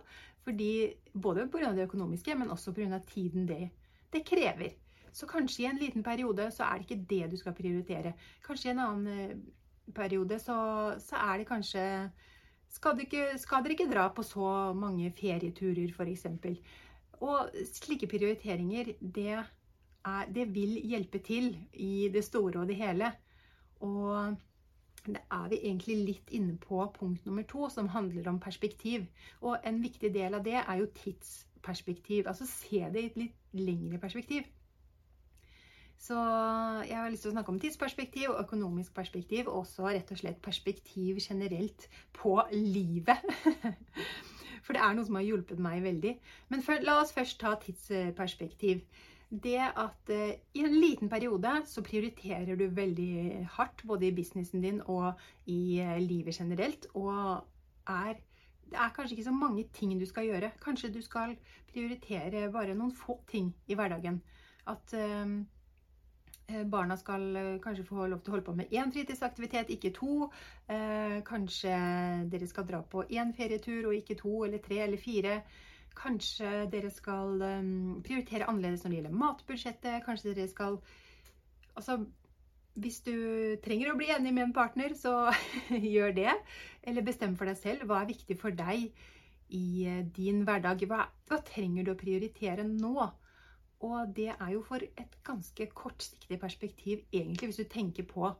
Fordi, 0.46 0.94
både 1.12 1.48
pga. 1.50 1.72
det 1.74 1.88
økonomiske, 1.88 2.34
men 2.38 2.50
også 2.54 2.72
pga. 2.72 3.00
tiden 3.06 3.46
det, 3.46 3.70
det 4.12 4.24
krever. 4.24 4.76
Så 5.12 5.26
kanskje 5.26 5.64
i 5.64 5.66
en 5.66 5.78
liten 5.80 6.04
periode 6.04 6.50
så 6.52 6.64
er 6.64 6.78
det 6.78 6.86
ikke 6.86 7.06
det 7.10 7.30
du 7.32 7.36
skal 7.40 7.54
prioritere. 7.56 8.12
Kanskje 8.44 8.68
i 8.68 8.72
en 8.74 8.82
annen 8.84 9.06
eh, 9.08 9.36
periode 9.96 10.38
så, 10.38 10.56
så 11.00 11.16
er 11.16 11.38
det 11.38 11.48
kanskje 11.48 11.84
skal, 12.68 13.00
ikke, 13.00 13.38
skal, 13.40 13.64
dere 13.64 13.76
ikke 13.76 13.90
dra 13.90 14.08
på 14.12 14.24
så 14.26 14.74
mange 14.76 15.10
ferieturer, 15.16 15.92
f.eks.? 15.94 16.26
Og 17.24 17.54
slike 17.72 18.08
prioriteringer, 18.10 18.92
det, 19.00 19.38
er, 20.06 20.26
det 20.32 20.48
vil 20.54 20.76
hjelpe 20.86 21.18
til 21.24 21.52
i 21.72 22.08
det 22.12 22.24
store 22.24 22.62
og 22.62 22.68
det 22.70 22.76
hele. 22.78 23.12
Og 23.84 24.36
det 25.06 25.22
er 25.30 25.48
vi 25.52 25.60
egentlig 25.62 25.96
litt 26.02 26.34
inne 26.34 26.56
på 26.58 26.80
punkt 26.98 27.26
nummer 27.26 27.46
to, 27.46 27.68
som 27.70 27.88
handler 27.88 28.28
om 28.30 28.40
perspektiv. 28.40 29.06
Og 29.40 29.58
en 29.64 29.82
viktig 29.82 30.12
del 30.14 30.34
av 30.34 30.44
det 30.46 30.58
er 30.62 30.76
jo 30.80 30.90
tidsperspektiv. 31.02 32.26
Altså 32.26 32.46
se 32.50 32.82
det 32.92 33.02
i 33.02 33.10
et 33.10 33.18
litt 33.24 33.58
lengre 33.66 33.98
perspektiv. 34.02 34.46
Så 35.98 36.16
jeg 36.86 36.96
har 36.98 37.10
lyst 37.10 37.24
til 37.24 37.32
å 37.32 37.36
snakke 37.36 37.52
om 37.54 37.60
tidsperspektiv 37.60 38.30
og 38.30 38.40
økonomisk 38.42 38.94
perspektiv, 38.94 39.48
og 39.48 39.62
også 39.62 39.88
rett 39.88 40.10
og 40.12 40.20
slett 40.20 40.42
perspektiv 40.44 41.20
generelt 41.22 41.88
på 42.12 42.36
livet. 42.52 43.24
For 44.66 44.74
det 44.74 44.82
er 44.82 44.96
noe 44.96 45.06
som 45.06 45.16
har 45.16 45.24
hjulpet 45.24 45.62
meg 45.62 45.82
veldig. 45.84 46.16
Men 46.50 46.62
for, 46.66 46.82
la 46.82 46.98
oss 46.98 47.12
først 47.14 47.38
ta 47.38 47.52
tidsperspektiv 47.62 48.82
det 49.30 49.58
at 49.58 50.12
uh, 50.12 50.36
i 50.54 50.62
en 50.62 50.76
liten 50.80 51.10
periode 51.10 51.50
så 51.66 51.82
prioriterer 51.82 52.56
du 52.56 52.68
veldig 52.70 53.46
hardt, 53.56 53.82
både 53.86 54.06
i 54.06 54.14
businessen 54.14 54.62
din 54.62 54.80
og 54.86 55.12
i 55.46 55.80
uh, 55.82 55.96
livet 55.98 56.38
generelt. 56.38 56.86
Og 56.94 57.42
er, 57.90 58.14
det 58.70 58.78
er 58.78 58.94
kanskje 58.94 59.16
ikke 59.16 59.28
så 59.30 59.34
mange 59.34 59.66
ting 59.74 59.96
du 60.00 60.06
skal 60.06 60.30
gjøre. 60.30 60.52
Kanskje 60.62 60.94
du 60.94 61.02
skal 61.02 61.36
prioritere 61.72 62.48
bare 62.54 62.74
noen 62.78 62.94
få 62.94 63.20
ting 63.30 63.52
i 63.66 63.74
hverdagen. 63.74 64.22
At, 64.66 64.94
uh, 64.94 65.44
Eh, 66.48 66.62
barna 66.64 66.94
skal 66.96 67.36
eh, 67.36 67.54
kanskje 67.62 67.84
få 67.88 68.04
lov 68.06 68.20
til 68.22 68.30
å 68.30 68.36
holde 68.36 68.46
på 68.46 68.52
med 68.54 68.74
én 68.74 68.92
fritidsaktivitet, 68.94 69.70
ikke 69.74 69.90
to. 69.96 70.28
Eh, 70.70 71.18
kanskje 71.26 71.74
dere 72.30 72.46
skal 72.46 72.68
dra 72.68 72.82
på 72.86 73.02
én 73.10 73.32
ferietur 73.34 73.88
og 73.88 73.96
ikke 73.96 74.18
to 74.20 74.44
eller 74.46 74.62
tre 74.62 74.84
eller 74.84 75.02
fire. 75.02 75.40
Kanskje 75.96 76.66
dere 76.72 76.90
skal 76.92 77.40
prioritere 78.04 78.48
annerledes 78.50 78.84
når 78.84 78.92
det 78.92 79.00
gjelder 79.00 79.18
matbudsjettet. 79.24 80.04
Kanskje 80.06 80.34
dere 80.34 80.52
skal 80.52 80.80
Altså, 81.76 81.98
hvis 82.80 83.02
du 83.04 83.12
trenger 83.64 83.90
å 83.92 83.98
bli 83.98 84.08
enig 84.14 84.30
med 84.32 84.46
en 84.46 84.54
partner, 84.56 84.94
så 84.96 85.28
gjør 85.96 86.14
det. 86.16 86.32
Eller 86.84 87.04
bestem 87.04 87.36
for 87.36 87.48
deg 87.48 87.58
selv 87.60 87.84
hva 87.88 88.00
er 88.00 88.10
viktig 88.12 88.36
for 88.40 88.56
deg 88.56 88.88
i 89.56 89.66
din 90.16 90.42
hverdag. 90.48 90.86
Hva, 90.88 91.06
hva 91.28 91.40
trenger 91.44 91.84
du 91.84 91.92
å 91.92 92.00
prioritere 92.00 92.64
nå? 92.68 93.08
Og 93.84 94.14
det 94.16 94.30
er 94.32 94.52
jo 94.54 94.62
for 94.64 94.80
et 94.80 95.18
ganske 95.24 95.68
kortsiktig 95.76 96.38
perspektiv, 96.40 97.04
egentlig, 97.12 97.50
hvis 97.50 97.60
du 97.60 97.68
tenker 97.68 98.08
på 98.08 98.32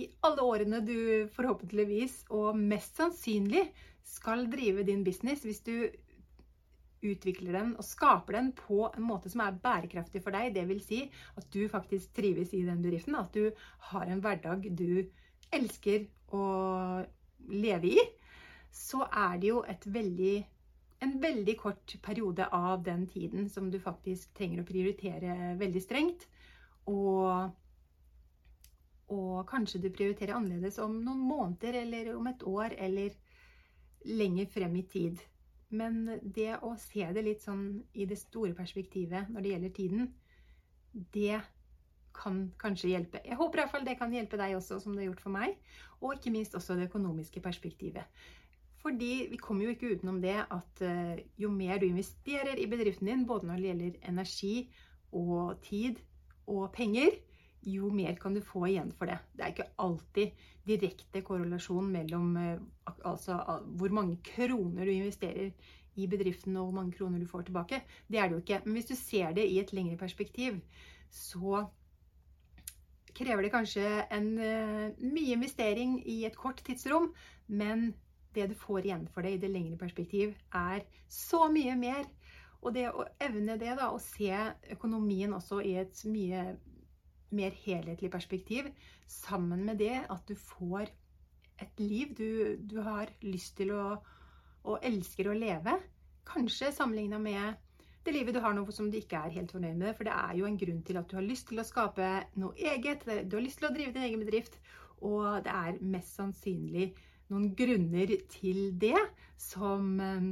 i 0.00 0.06
alle 0.24 0.44
årene 0.48 0.80
du 0.80 1.28
forhåpentligvis 1.34 2.22
og 2.32 2.56
mest 2.56 2.96
sannsynlig 2.96 3.66
skal 4.08 4.46
drive 4.50 4.86
din 4.88 5.04
business, 5.04 5.44
hvis 5.44 5.60
du 5.66 5.74
utvikler 7.02 7.58
den 7.58 7.74
og 7.76 7.86
skaper 7.86 8.38
den 8.38 8.52
på 8.56 8.86
en 8.88 9.04
måte 9.06 9.30
som 9.32 9.42
er 9.44 9.58
bærekraftig 9.62 10.22
for 10.24 10.34
deg, 10.34 10.54
dvs. 10.54 10.86
Si 10.86 11.02
at 11.38 11.48
du 11.54 11.66
faktisk 11.72 12.14
trives 12.16 12.54
i 12.54 12.62
den 12.66 12.82
bedriften, 12.84 13.18
at 13.18 13.34
du 13.34 13.50
har 13.90 14.08
en 14.08 14.22
hverdag 14.22 14.68
du 14.78 15.02
elsker 15.52 16.06
å 16.32 16.46
leve 17.52 17.94
i, 17.96 18.08
så 18.72 19.04
er 19.06 19.38
det 19.40 19.50
jo 19.50 19.62
et 19.68 19.86
veldig 19.86 20.34
en 21.02 21.16
veldig 21.18 21.56
kort 21.58 21.96
periode 22.02 22.46
av 22.54 22.84
den 22.86 23.08
tiden 23.10 23.48
som 23.50 23.70
du 23.70 23.80
faktisk 23.82 24.30
trenger 24.38 24.62
å 24.62 24.68
prioritere 24.68 25.56
veldig 25.58 25.82
strengt. 25.82 26.28
Og, 26.90 27.50
og 29.10 29.40
kanskje 29.50 29.82
du 29.82 29.88
prioriterer 29.90 30.36
annerledes 30.36 30.78
om 30.82 31.00
noen 31.02 31.24
måneder 31.26 31.80
eller 31.82 32.12
om 32.14 32.30
et 32.30 32.46
år 32.46 32.76
eller 32.86 33.18
lenger 34.06 34.46
frem 34.54 34.78
i 34.78 34.86
tid. 34.94 35.18
Men 35.72 36.04
det 36.22 36.58
å 36.60 36.74
se 36.80 37.06
det 37.16 37.24
litt 37.24 37.44
sånn 37.44 37.80
i 37.96 38.04
det 38.08 38.18
store 38.20 38.52
perspektivet 38.56 39.30
når 39.32 39.44
det 39.44 39.52
gjelder 39.54 39.74
tiden, 39.78 40.12
det 41.16 41.40
kan 42.12 42.44
kanskje 42.60 42.92
hjelpe. 42.92 43.22
Jeg 43.24 43.38
håper 43.40 43.58
i 43.58 43.62
hvert 43.62 43.72
fall 43.72 43.86
det 43.86 43.96
kan 44.00 44.12
hjelpe 44.12 44.36
deg 44.40 44.58
også, 44.58 44.78
som 44.82 44.92
det 44.92 45.04
har 45.04 45.10
gjort 45.10 45.24
for 45.24 45.34
meg. 45.34 45.56
Og 46.02 46.16
ikke 46.16 46.32
minst 46.34 46.54
også 46.58 46.76
det 46.76 46.90
økonomiske 46.90 47.40
perspektivet. 47.40 48.04
Fordi 48.82 49.28
vi 49.30 49.38
kommer 49.40 49.64
jo 49.64 49.72
ikke 49.72 49.94
utenom 49.94 50.18
det 50.22 50.36
at 50.42 50.82
eh, 50.84 51.22
jo 51.38 51.48
mer 51.54 51.78
du 51.78 51.86
investerer 51.86 52.58
i 52.58 52.66
bedriften 52.68 53.08
din, 53.08 53.26
både 53.26 53.48
når 53.48 53.60
det 53.60 53.68
gjelder 53.70 54.00
energi 54.10 54.56
og 55.12 55.60
tid 55.62 56.00
og 56.50 56.72
penger, 56.74 57.14
jo 57.62 57.90
mer 57.94 58.16
kan 58.20 58.34
du 58.34 58.40
få 58.44 58.66
igjen 58.68 58.90
for 58.96 59.10
det. 59.10 59.18
Det 59.36 59.44
er 59.44 59.54
ikke 59.54 59.70
alltid 59.84 60.48
direkte 60.66 61.22
korrelasjon 61.26 61.90
mellom 61.92 62.36
eh, 62.36 62.58
altså, 63.04 63.38
hvor 63.78 63.94
mange 63.94 64.18
kroner 64.24 64.86
du 64.86 64.92
investerer 64.92 65.52
i 65.94 66.08
bedriften 66.08 66.56
og 66.56 66.68
hvor 66.68 66.80
mange 66.80 66.96
kroner 66.96 67.20
du 67.20 67.28
får 67.28 67.46
tilbake. 67.48 67.82
Det 68.08 68.18
er 68.18 68.28
det 68.28 68.38
jo 68.38 68.42
ikke. 68.44 68.60
Men 68.64 68.78
hvis 68.78 68.90
du 68.90 68.96
ser 68.96 69.32
det 69.36 69.46
i 69.48 69.60
et 69.60 69.72
lengre 69.72 69.96
perspektiv, 70.00 70.60
så 71.10 71.66
krever 73.12 73.44
det 73.44 73.52
kanskje 73.52 73.84
en 74.10 74.30
uh, 74.38 74.88
mye 75.04 75.36
investering 75.36 75.98
i 76.08 76.22
et 76.24 76.36
kort 76.36 76.62
tidsrom, 76.64 77.10
men 77.46 77.92
det 78.32 78.48
du 78.48 78.54
får 78.56 78.86
igjen 78.86 79.04
for 79.12 79.24
det 79.24 79.34
i 79.34 79.40
det 79.42 79.50
lengre 79.52 79.76
perspektiv, 79.76 80.32
er 80.56 80.86
så 81.12 81.44
mye 81.52 81.76
mer. 81.76 82.08
Og 82.62 82.72
det 82.72 82.86
å 82.88 83.04
evne 83.20 83.58
det, 83.60 83.74
da, 83.76 83.90
å 83.92 84.00
se 84.00 84.32
økonomien 84.72 85.34
også 85.36 85.60
i 85.66 85.74
et 85.82 86.04
mye 86.08 86.54
mer 87.34 87.54
helhetlig 87.64 88.10
perspektiv, 88.12 88.68
sammen 89.06 89.64
med 89.66 89.80
det 89.82 89.94
at 90.10 90.28
du 90.28 90.34
får 90.38 90.90
et 91.62 91.80
liv 91.80 92.14
du, 92.18 92.56
du 92.58 92.80
har 92.82 93.10
lyst 93.22 93.56
til 93.60 93.74
å 93.76 93.84
og 94.68 94.84
elsker 94.86 95.26
å 95.26 95.36
leve, 95.36 95.74
kanskje 96.28 96.70
sammenligna 96.74 97.18
med 97.18 97.56
det 98.02 98.14
livet 98.14 98.34
du 98.34 98.40
har 98.42 98.54
nå 98.54 98.64
som 98.74 98.90
du 98.90 98.98
ikke 98.98 99.18
er 99.18 99.34
helt 99.36 99.52
fornøyd 99.54 99.78
med. 99.78 99.94
For 99.98 100.06
det 100.06 100.14
er 100.14 100.36
jo 100.38 100.46
en 100.48 100.58
grunn 100.58 100.82
til 100.86 100.98
at 100.98 101.10
du 101.10 101.16
har 101.18 101.26
lyst 101.26 101.48
til 101.50 101.62
å 101.62 101.66
skape 101.66 102.08
noe 102.42 102.54
eget, 102.58 103.04
du 103.06 103.36
har 103.36 103.44
lyst 103.44 103.60
til 103.62 103.70
å 103.70 103.74
drive 103.74 103.94
din 103.94 104.06
egen 104.08 104.22
bedrift, 104.22 104.58
og 105.02 105.42
det 105.46 105.54
er 105.54 105.82
mest 105.82 106.14
sannsynlig 106.18 106.92
noen 107.32 107.52
grunner 107.58 108.10
til 108.30 108.74
det 108.78 108.98
som, 109.40 109.94
eh, 110.00 110.26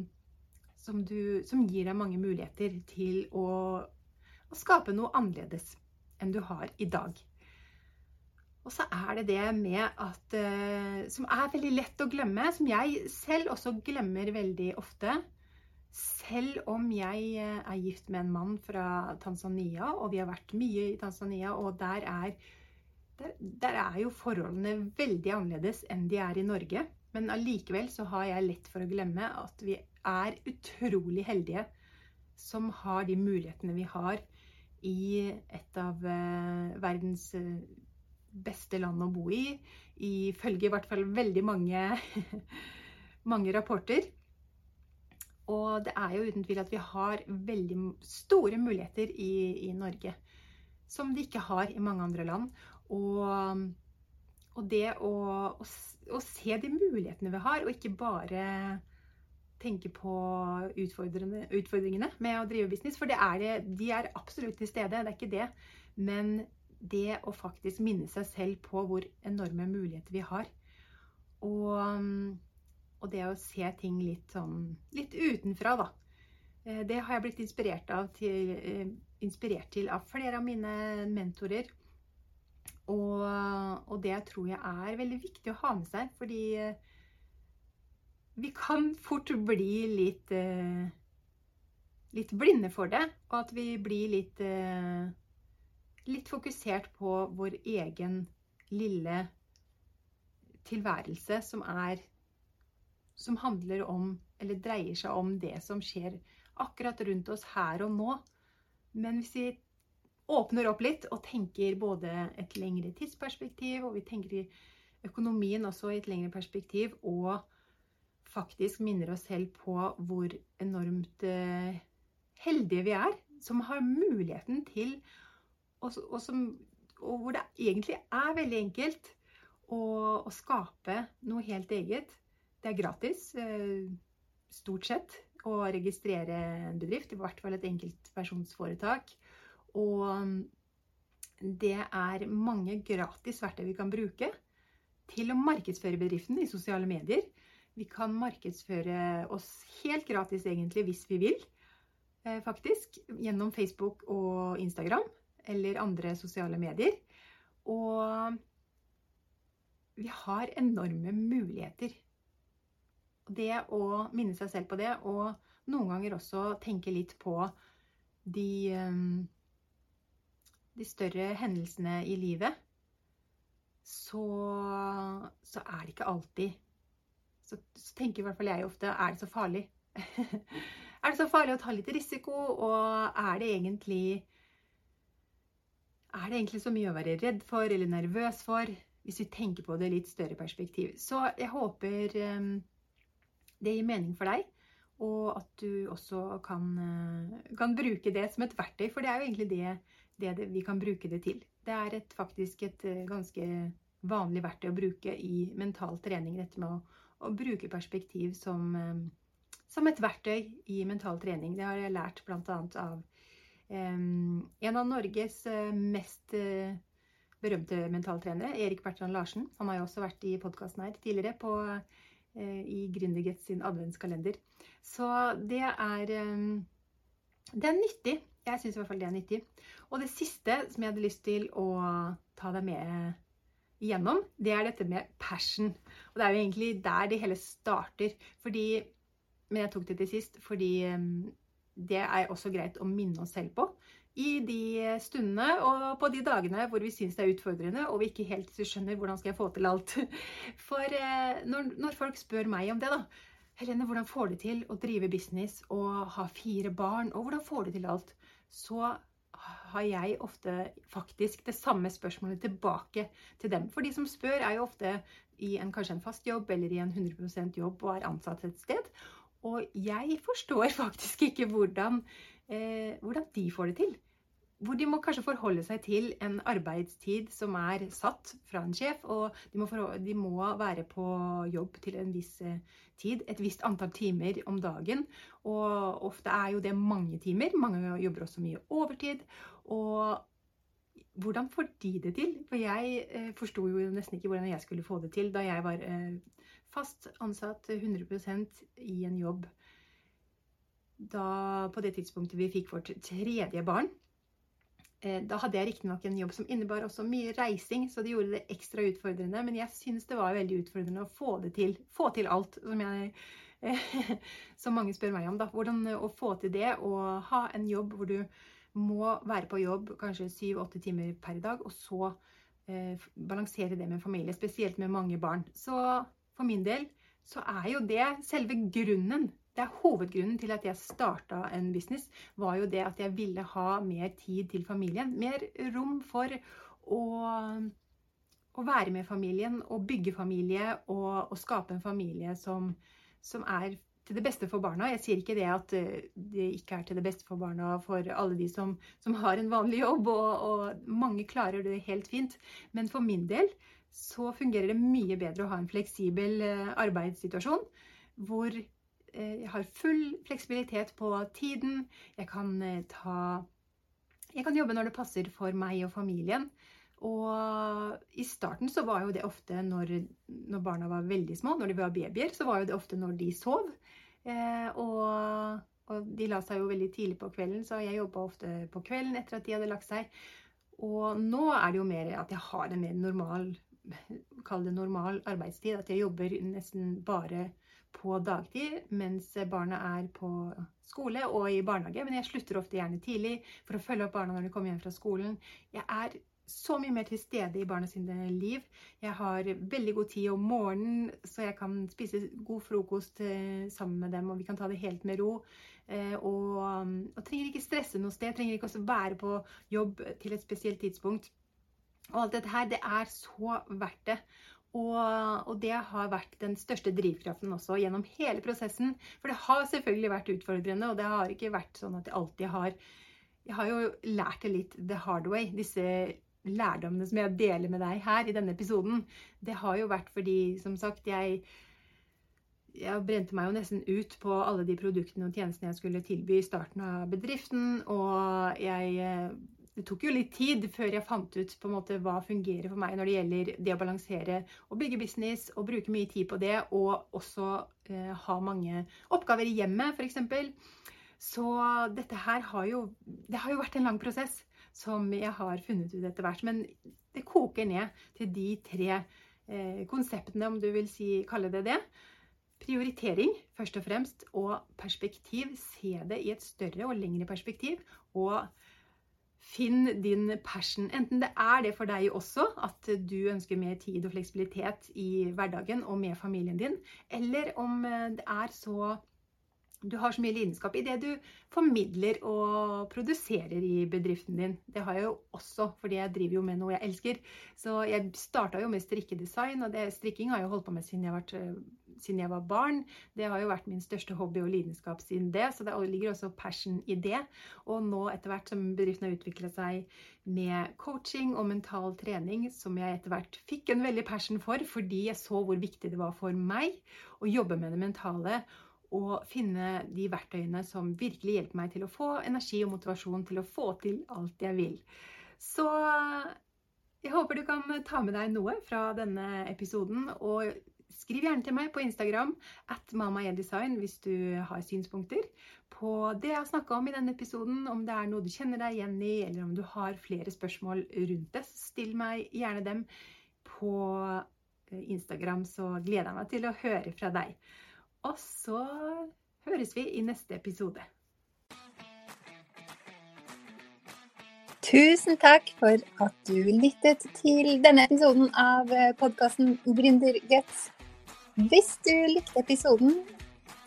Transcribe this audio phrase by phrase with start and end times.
[0.79, 3.47] som, du, som gir deg mange muligheter til å,
[3.87, 5.73] å, skape noe annerledes
[6.21, 7.19] enn du har i dag.
[8.61, 12.69] Og så er det det med at uh, Som er veldig lett å glemme, som
[12.69, 15.17] jeg selv også glemmer veldig ofte.
[15.91, 20.55] Selv om jeg eh, er gift med en mann fra Tanzania, og vi har vært
[20.55, 22.37] mye i Tanzania, og der er
[23.19, 26.85] der, der, er jo forholdene veldig annerledes enn de er i Norge.
[27.13, 29.75] Men allikevel så har jeg lett for å glemme at vi
[30.07, 31.67] er utrolig heldige
[32.39, 34.23] som har de mulighetene vi har
[34.87, 37.59] i et av uh, verdens uh,
[38.31, 39.59] beste land å bo i,
[40.01, 41.85] ifølge i hvert fall veldig mange,
[43.33, 44.07] mange rapporter.
[45.51, 49.33] Og det er jo uten tvil at vi har veldig store muligheter i,
[49.67, 50.15] i Norge
[50.91, 52.63] som de ikke har i mange andre land.
[52.91, 53.23] Og,
[54.59, 55.11] og det å,
[55.55, 55.67] å,
[56.11, 58.45] å, se de mulighetene vi har, og ikke bare
[59.61, 60.15] tenke på
[60.77, 62.99] utfordringene med å drive business.
[62.99, 65.49] For er de er absolutt til stede, det er ikke det.
[66.01, 66.41] Men
[66.81, 70.49] det å faktisk minne seg selv på hvor enorme muligheter vi har.
[71.45, 71.73] Og,
[73.01, 74.63] og det å se ting litt sånn
[74.97, 75.89] litt utenfra, da.
[76.65, 78.87] Eh, det har jeg blitt inspirert, til, eh,
[79.25, 81.69] inspirert til av flere av mine mentorer.
[82.91, 83.23] Og,
[83.87, 86.41] og, det tror jeg er veldig viktig å ha med seg, fordi
[88.41, 90.89] vi kan fort bli litt eh,
[92.17, 95.11] litt blinde for det, og at vi blir litt eh,
[96.11, 98.25] litt fokusert på vår egen
[98.71, 99.27] lille
[100.67, 102.01] tilværelse som er
[103.21, 106.17] som handler om, eller dreier seg om det som skjer
[106.61, 108.15] akkurat rundt oss her og nå.
[108.97, 109.47] Men hvis vi
[110.31, 114.47] åpner opp litt og tenker både et lengre tidsperspektiv, og vi tenker i
[115.05, 117.43] økonomien også i et lengre perspektiv, og
[118.31, 121.81] faktisk minner oss selv på hvor enormt eh,
[122.45, 124.99] heldige vi er, som har muligheten til
[125.81, 126.45] og, og, som,
[127.01, 129.11] og hvor det egentlig er veldig enkelt
[129.73, 129.81] å,
[130.27, 130.99] å, skape
[131.31, 132.13] noe helt eget.
[132.61, 133.89] Det er gratis, eh,
[134.53, 135.17] stort sett,
[135.49, 136.37] å registrere
[136.69, 139.15] en bedrift, i hvert fall et enkeltpersonsforetak.
[139.81, 140.35] Og um,
[141.41, 144.29] det er mange gratis verktøy vi kan bruke
[145.11, 147.25] til å markedsføre bedriften i sosiale medier.
[147.81, 149.49] Vi kan markedsføre oss
[149.81, 151.39] helt gratis egentlig hvis vi vil,
[152.27, 155.07] eh, faktisk, gjennom Facebook og Instagram.
[155.49, 156.93] eller andre sosiale medier.
[157.65, 158.37] Og
[159.97, 161.91] vi har enorme muligheter.
[163.27, 165.35] Det å minne seg selv på det, og
[165.73, 167.35] noen ganger også tenke litt på
[168.25, 169.29] de, um,
[170.77, 172.55] de større hendelsene i livet,
[173.83, 174.25] så,
[175.43, 176.59] så, er det ikke alltid
[177.51, 179.67] så, så tenker i hvert fall jeg ofte er det så farlig?
[181.03, 184.05] er det så farlig å ta litt risiko, og er det egentlig
[186.11, 188.71] er det egentlig så mye å være redd for eller nervøs for,
[189.07, 190.97] hvis vi tenker på det i litt større perspektiv.
[190.99, 192.49] Så jeg håper um,
[193.61, 194.49] det gir mening for deg,
[195.01, 198.89] og at du også kan, uh, kan, bruke det som et verktøy.
[198.93, 199.77] For det er jo egentlig det,
[200.21, 201.41] det, vi kan bruke det til.
[201.67, 203.47] Det er et, faktisk et uh, ganske
[204.09, 206.39] vanlig verktøy å bruke i mental trening.
[206.41, 209.03] Dette med å, å bruke perspektiv som, um,
[209.69, 211.57] som, et verktøy i mental trening.
[211.59, 212.61] Det har jeg lært bl.a.
[212.85, 213.03] av
[213.69, 216.37] um, en av Norges uh, mest
[217.41, 219.47] berømte mentaltrenere, Erik Bertrand Larsen.
[219.59, 224.37] Han har jo også vært i podkasten her tidligere på, uh, i Gründerget sin adventskalender.
[224.85, 225.09] Så
[225.41, 226.61] det er, um,
[227.53, 228.21] det er nyttig.
[228.47, 229.41] Jeg syns i hvert fall det er nyttig.
[229.91, 231.67] Og det siste som jeg hadde lyst til å
[232.39, 233.13] ta deg med
[233.81, 235.73] igjennom, det er dette med passion.
[236.13, 238.17] Og det er jo egentlig der det hele starter.
[238.43, 238.83] Fordi
[239.51, 240.99] Men jeg tok det til sist fordi eh,
[241.75, 243.65] det er også greit å minne oss selv på
[244.15, 248.11] i de stundene og på de dagene hvor vi syns det er utfordrende og vi
[248.11, 249.97] ikke helt skjønner hvordan skal jeg få til alt.
[250.69, 253.05] For eh, når, når folk spør meg om det, da
[253.61, 257.67] Helene, hvordan får du til å drive business og ha fire barn, og hvordan får
[257.67, 258.15] du til alt?
[258.49, 258.79] Så
[259.73, 260.55] har jeg ofte
[260.93, 263.09] faktisk det samme spørsmålet tilbake
[263.41, 263.69] til dem.
[263.71, 264.99] For de som spør, er jo ofte
[265.39, 268.61] i en, kanskje en fast jobb eller i en 100% jobb og er ansatt et
[268.61, 268.93] sted.
[269.49, 272.03] Og jeg forstår faktisk ikke hvordan
[272.49, 273.97] eh, hvordan de får det til.
[274.61, 279.01] Hvor de må kanskje forholde seg til en arbeidstid som er satt fra en sjef,
[279.09, 279.69] og de må,
[280.05, 281.05] de må være på
[281.49, 282.59] jobb til en viss eh,
[283.01, 285.07] tid, et visst antall timer om dagen.
[285.49, 287.57] Og ofte er jo det mange timer.
[287.57, 289.25] Mange jobber også mye overtid.
[289.73, 290.21] Og
[291.15, 292.37] hvordan får de det til?
[292.49, 295.65] For jeg eh, forsto jo nesten ikke hvordan jeg skulle få det til da jeg
[295.65, 296.21] var eh,
[296.71, 298.47] fast ansatt 100
[298.77, 299.47] i en jobb
[301.01, 303.89] da, på det tidspunktet vi fikk vårt tredje barn.
[305.01, 308.35] Eh, da hadde jeg riktignok en jobb som innebar også mye reising, så det gjorde
[308.35, 309.45] det ekstra utfordrende.
[309.47, 311.77] Men jeg syns det var veldig utfordrende å få det til.
[311.97, 313.13] Få til alt, som, jeg,
[314.63, 315.41] som mange spør meg om.
[315.41, 315.49] Da.
[315.55, 318.19] Hvordan å få til det og ha en jobb hvor du
[318.79, 322.13] må være på jobb kanskje syv-åtte timer per dag, og så
[322.69, 325.43] eh, balansere det med familie, spesielt med mange barn.
[325.57, 325.75] Så
[326.37, 326.87] for min del
[327.27, 332.07] så er jo det selve grunnen det er hovedgrunnen til at jeg starta en business,
[332.39, 335.13] var jo det at jeg ville ha mer tid til familien.
[335.19, 335.43] Mer
[335.75, 336.31] rom for
[336.87, 337.03] å,
[338.55, 342.73] å være med familien og bygge familie og, og skape en familie som,
[343.21, 343.75] som, er
[344.07, 344.93] til det beste for barna.
[344.95, 348.07] Jeg sier ikke det at eh, det ikke er til det beste for barna for
[348.15, 352.39] alle de som, som har en vanlig jobb, og, og mange klarer det helt fint.
[352.73, 353.51] Men for min del
[353.91, 357.65] så fungerer det mye bedre å ha en fleksibel eh, arbeidssituasjon
[358.29, 358.55] hvor
[359.15, 361.87] jeg har full fleksibilitet på tiden.
[362.17, 363.43] Jeg kan eh, ta
[364.35, 366.51] Jeg kan jobbe når det passer for meg og familien.
[367.01, 369.95] Og i starten så var jo det ofte når,
[370.53, 373.17] når barna var veldig små, når de var babyer, så var jo det ofte når
[373.19, 373.71] de sov.
[374.29, 378.53] Eh, og, og, de la seg jo veldig tidlig på kvelden, så jeg jobba ofte
[378.73, 380.13] på kvelden etter at de hadde lagt seg.
[380.85, 383.51] Og nå er det jo mer at jeg har en mer normal
[384.45, 385.79] Kall det normal arbeidstid.
[385.81, 387.47] At jeg jobber nesten bare
[387.97, 390.31] på dagtid mens barna er på
[390.87, 392.05] skole og i barnehage.
[392.05, 394.83] Men jeg slutter ofte gjerne tidlig for å følge opp barna når de kommer hjem
[394.83, 395.39] fra skolen.
[395.75, 396.19] Jeg er
[396.51, 398.63] så mye mer til stede i barna sine liv.
[399.03, 404.01] Jeg har veldig god tid om morgenen, så jeg kan spise god frokost eh, sammen
[404.03, 405.45] med dem, og vi kan ta det helt med ro.
[405.87, 406.57] Eh, og,
[407.17, 408.35] og trenger ikke stresse noe sted.
[408.35, 409.37] Trenger ikke også være på
[409.71, 411.31] jobb til et spesielt tidspunkt.
[412.11, 414.19] Og alt dette her, det er så verdt det.
[414.79, 414.97] Og,
[415.51, 418.95] og, det har vært den største drivkraften også gjennom hele prosessen.
[419.19, 422.53] For det har selvfølgelig vært utfordrende, og det har ikke vært sånn at jeg alltid
[422.55, 422.75] har
[423.49, 425.49] Jeg har jo lært det litt the hard way.
[425.51, 425.83] Disse
[426.45, 429.03] lærdommene som jeg deler med deg her i denne episoden,
[429.41, 431.43] det har jo vært fordi, som sagt, jeg
[432.71, 436.37] jeg brente meg jo nesten ut på alle de produktene og tjenestene jeg skulle tilby
[436.39, 437.83] i starten av bedriften.
[437.91, 439.33] Og jeg
[439.81, 442.81] det tok jo litt tid før jeg fant ut på en måte hva fungerer for
[442.81, 446.37] meg når det gjelder det å balansere og bygge business og bruke mye tid på
[446.43, 447.47] det, og også
[447.89, 450.21] eh, ha mange oppgaver i hjemmet, f.eks.
[451.21, 451.47] Så
[451.97, 454.45] dette her har jo Det har jo vært en lang prosess.
[454.73, 456.43] som jeg har funnet ut etter hvert.
[456.47, 456.63] Men
[457.13, 461.79] det koker ned til de tre eh, konseptene, om du vil si, kalle det det.
[462.63, 465.57] Prioritering, først og fremst, og perspektiv.
[465.59, 467.83] Se det i et større og lengre perspektiv.
[468.15, 468.47] Og
[469.41, 470.91] finn din passion.
[470.95, 475.31] Enten det er det for deg også, at du ønsker mer tid og fleksibilitet i
[475.35, 476.77] hverdagen og med familien din,
[477.11, 478.97] eller om eh, det er så
[479.81, 481.09] du har så mye lidenskap i det du
[481.53, 484.57] formidler og produserer i bedriften din.
[484.69, 487.21] Det har jeg jo også, fordi jeg driver jo med noe jeg elsker.
[487.57, 491.07] Så jeg starta jo med strikkedesign, og det, strikking har jeg holdt på med siden
[491.07, 492.83] jeg, har vært, eh, siden jeg, var barn.
[493.17, 496.33] Det har jo vært min største hobby og lidenskap siden det, så det ligger også
[496.37, 497.21] passion i det.
[497.67, 502.79] Og nå etter hvert som bedriften har utviklet seg med coaching og mental trening, som
[502.79, 506.17] jeg etter hvert fikk en veldig passion for, fordi jeg så hvor viktig det var
[506.17, 506.81] for meg
[507.21, 508.43] å jobbe med det mentale
[508.97, 513.39] og finne de verktøyene som virkelig hjelper meg til å få energi og motivasjon til
[513.39, 514.79] å få til alt jeg vil.
[515.41, 515.67] Så
[517.01, 520.11] jeg håper du kan ta med deg noe fra denne episoden.
[520.21, 520.51] Og
[520.99, 522.35] skriv gjerne til meg på Instagram
[522.73, 524.15] at mamaedesign hvis du
[524.49, 525.27] har synspunkter
[525.81, 527.63] på det jeg har snakka om i denne episoden.
[527.71, 530.85] Om det er noe du kjenner deg igjen i, eller om du har flere spørsmål
[530.93, 532.85] rundt det, still meg gjerne dem
[533.49, 533.75] på
[534.71, 537.35] Instagram, så gleder jeg meg til å høre fra deg.
[538.07, 538.63] Og så
[539.49, 540.85] høres vi i neste episode.
[544.71, 550.69] Tusen takk for at du lyttet til denne episoden av podkasten Gründerguts.
[551.49, 552.99] Hvis du likte episoden,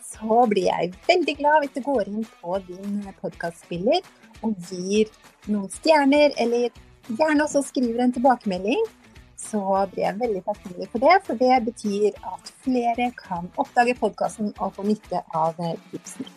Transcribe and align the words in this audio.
så 0.04 0.44
blir 0.46 0.68
jeg 0.68 0.92
veldig 1.08 1.36
glad 1.40 1.64
hvis 1.64 1.74
du 1.74 1.80
går 1.82 2.10
inn 2.10 2.26
på 2.40 2.58
din 2.68 3.00
podkastspiller 3.18 4.04
og 4.44 4.54
gir 4.68 5.10
noen 5.48 5.70
stjerner, 5.72 6.36
eller 6.38 6.68
gjerne 7.08 7.46
også 7.46 7.64
skriver 7.66 8.04
en 8.04 8.14
tilbakemelding 8.14 8.84
så 9.44 9.60
blir 9.92 10.04
jeg 10.06 10.20
veldig 10.20 10.42
takknemlig 10.46 10.88
for 10.92 11.04
det. 11.04 11.14
For 11.26 11.40
det 11.40 11.58
betyr 11.68 12.18
at 12.32 12.52
flere 12.64 13.10
kan 13.18 13.50
oppdage 13.60 13.96
podkasten 14.00 14.52
og 14.58 14.74
få 14.76 14.86
nytte 14.86 15.22
av 15.34 15.58
tipsene. 15.90 16.30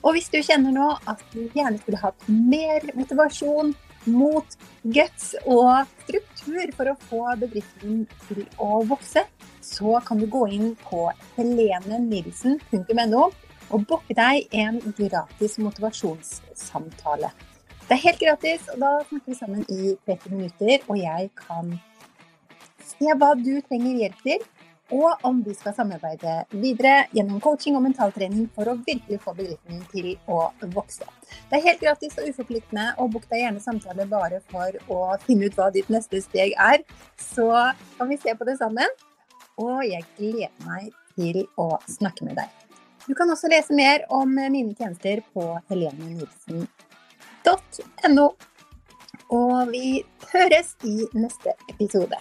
Og 0.00 0.16
hvis 0.16 0.30
du 0.32 0.40
kjenner 0.40 0.72
nå 0.72 0.88
at 1.10 1.22
du 1.34 1.42
gjerne 1.52 1.78
skulle 1.80 2.00
hatt 2.00 2.28
mer 2.28 2.86
motivasjon 2.96 3.74
mot 4.08 4.54
guts 4.96 5.34
og 5.44 5.90
struktur 6.06 6.72
for 6.76 6.88
å 6.88 6.96
få 7.10 7.24
bedriften 7.42 8.06
til 8.26 8.46
å 8.56 8.80
vokse, 8.88 9.26
så 9.64 10.00
kan 10.06 10.18
du 10.20 10.26
gå 10.30 10.46
inn 10.54 10.74
på 10.84 11.06
helenenilsen.no 11.36 13.22
og 13.70 13.86
booke 13.86 14.16
deg 14.18 14.50
en 14.56 14.80
gratis 14.98 15.58
motivasjonssamtale. 15.62 17.30
Det 17.86 17.96
er 17.96 18.04
helt 18.04 18.20
gratis, 18.22 18.66
og 18.72 18.82
da 18.82 18.90
snakker 19.08 19.32
vi 19.32 19.38
sammen 19.38 19.62
i 19.68 19.94
30 20.06 20.34
minutter, 20.34 20.76
og 20.88 20.98
jeg 20.98 21.30
kan 21.38 21.78
Se 22.90 23.14
hva 23.16 23.30
du 23.38 23.54
trenger 23.64 24.00
hjelp 24.02 24.22
til, 24.24 24.42
og 24.90 25.22
om 25.26 25.38
vi 25.44 25.54
skal 25.54 25.74
samarbeide 25.76 26.32
videre 26.50 27.04
gjennom 27.14 27.38
coaching 27.42 27.76
og 27.78 27.84
mentaltrening 27.84 28.48
for 28.56 28.68
å 28.68 28.74
virkelig 28.80 29.20
få 29.22 29.34
bedriften 29.38 29.84
til 29.92 30.08
å 30.26 30.40
vokse. 30.74 31.06
Det 31.50 31.60
er 31.60 31.66
helt 31.68 31.84
gratis 31.84 32.18
og 32.18 32.32
uforpliktende, 32.32 32.88
og 32.98 33.12
book 33.14 33.28
deg 33.30 33.44
gjerne 33.44 33.62
samtale 33.62 34.08
bare 34.10 34.42
for 34.50 34.80
å 34.90 34.98
finne 35.22 35.46
ut 35.46 35.58
hva 35.58 35.70
ditt 35.74 35.92
neste 35.92 36.22
steg 36.24 36.56
er. 36.58 36.82
Så 37.22 37.46
kan 37.98 38.10
vi 38.10 38.18
se 38.18 38.34
på 38.34 38.48
det 38.48 38.58
sammen. 38.58 38.98
Og 39.60 39.84
jeg 39.84 40.04
gleder 40.16 40.48
meg 40.66 40.90
til 41.14 41.46
å 41.60 41.78
snakke 41.90 42.24
med 42.26 42.36
deg. 42.40 42.48
Du 43.06 43.14
kan 43.16 43.30
også 43.32 43.48
lese 43.50 43.72
mer 43.76 44.04
om 44.12 44.34
mine 44.34 44.74
tjenester 44.76 45.20
på 45.34 45.60
helenenilsen.no. 45.70 48.28
Og 49.30 49.68
vi 49.70 50.04
høres 50.32 50.76
i 50.86 51.06
neste 51.14 51.50
episode. 51.70 52.16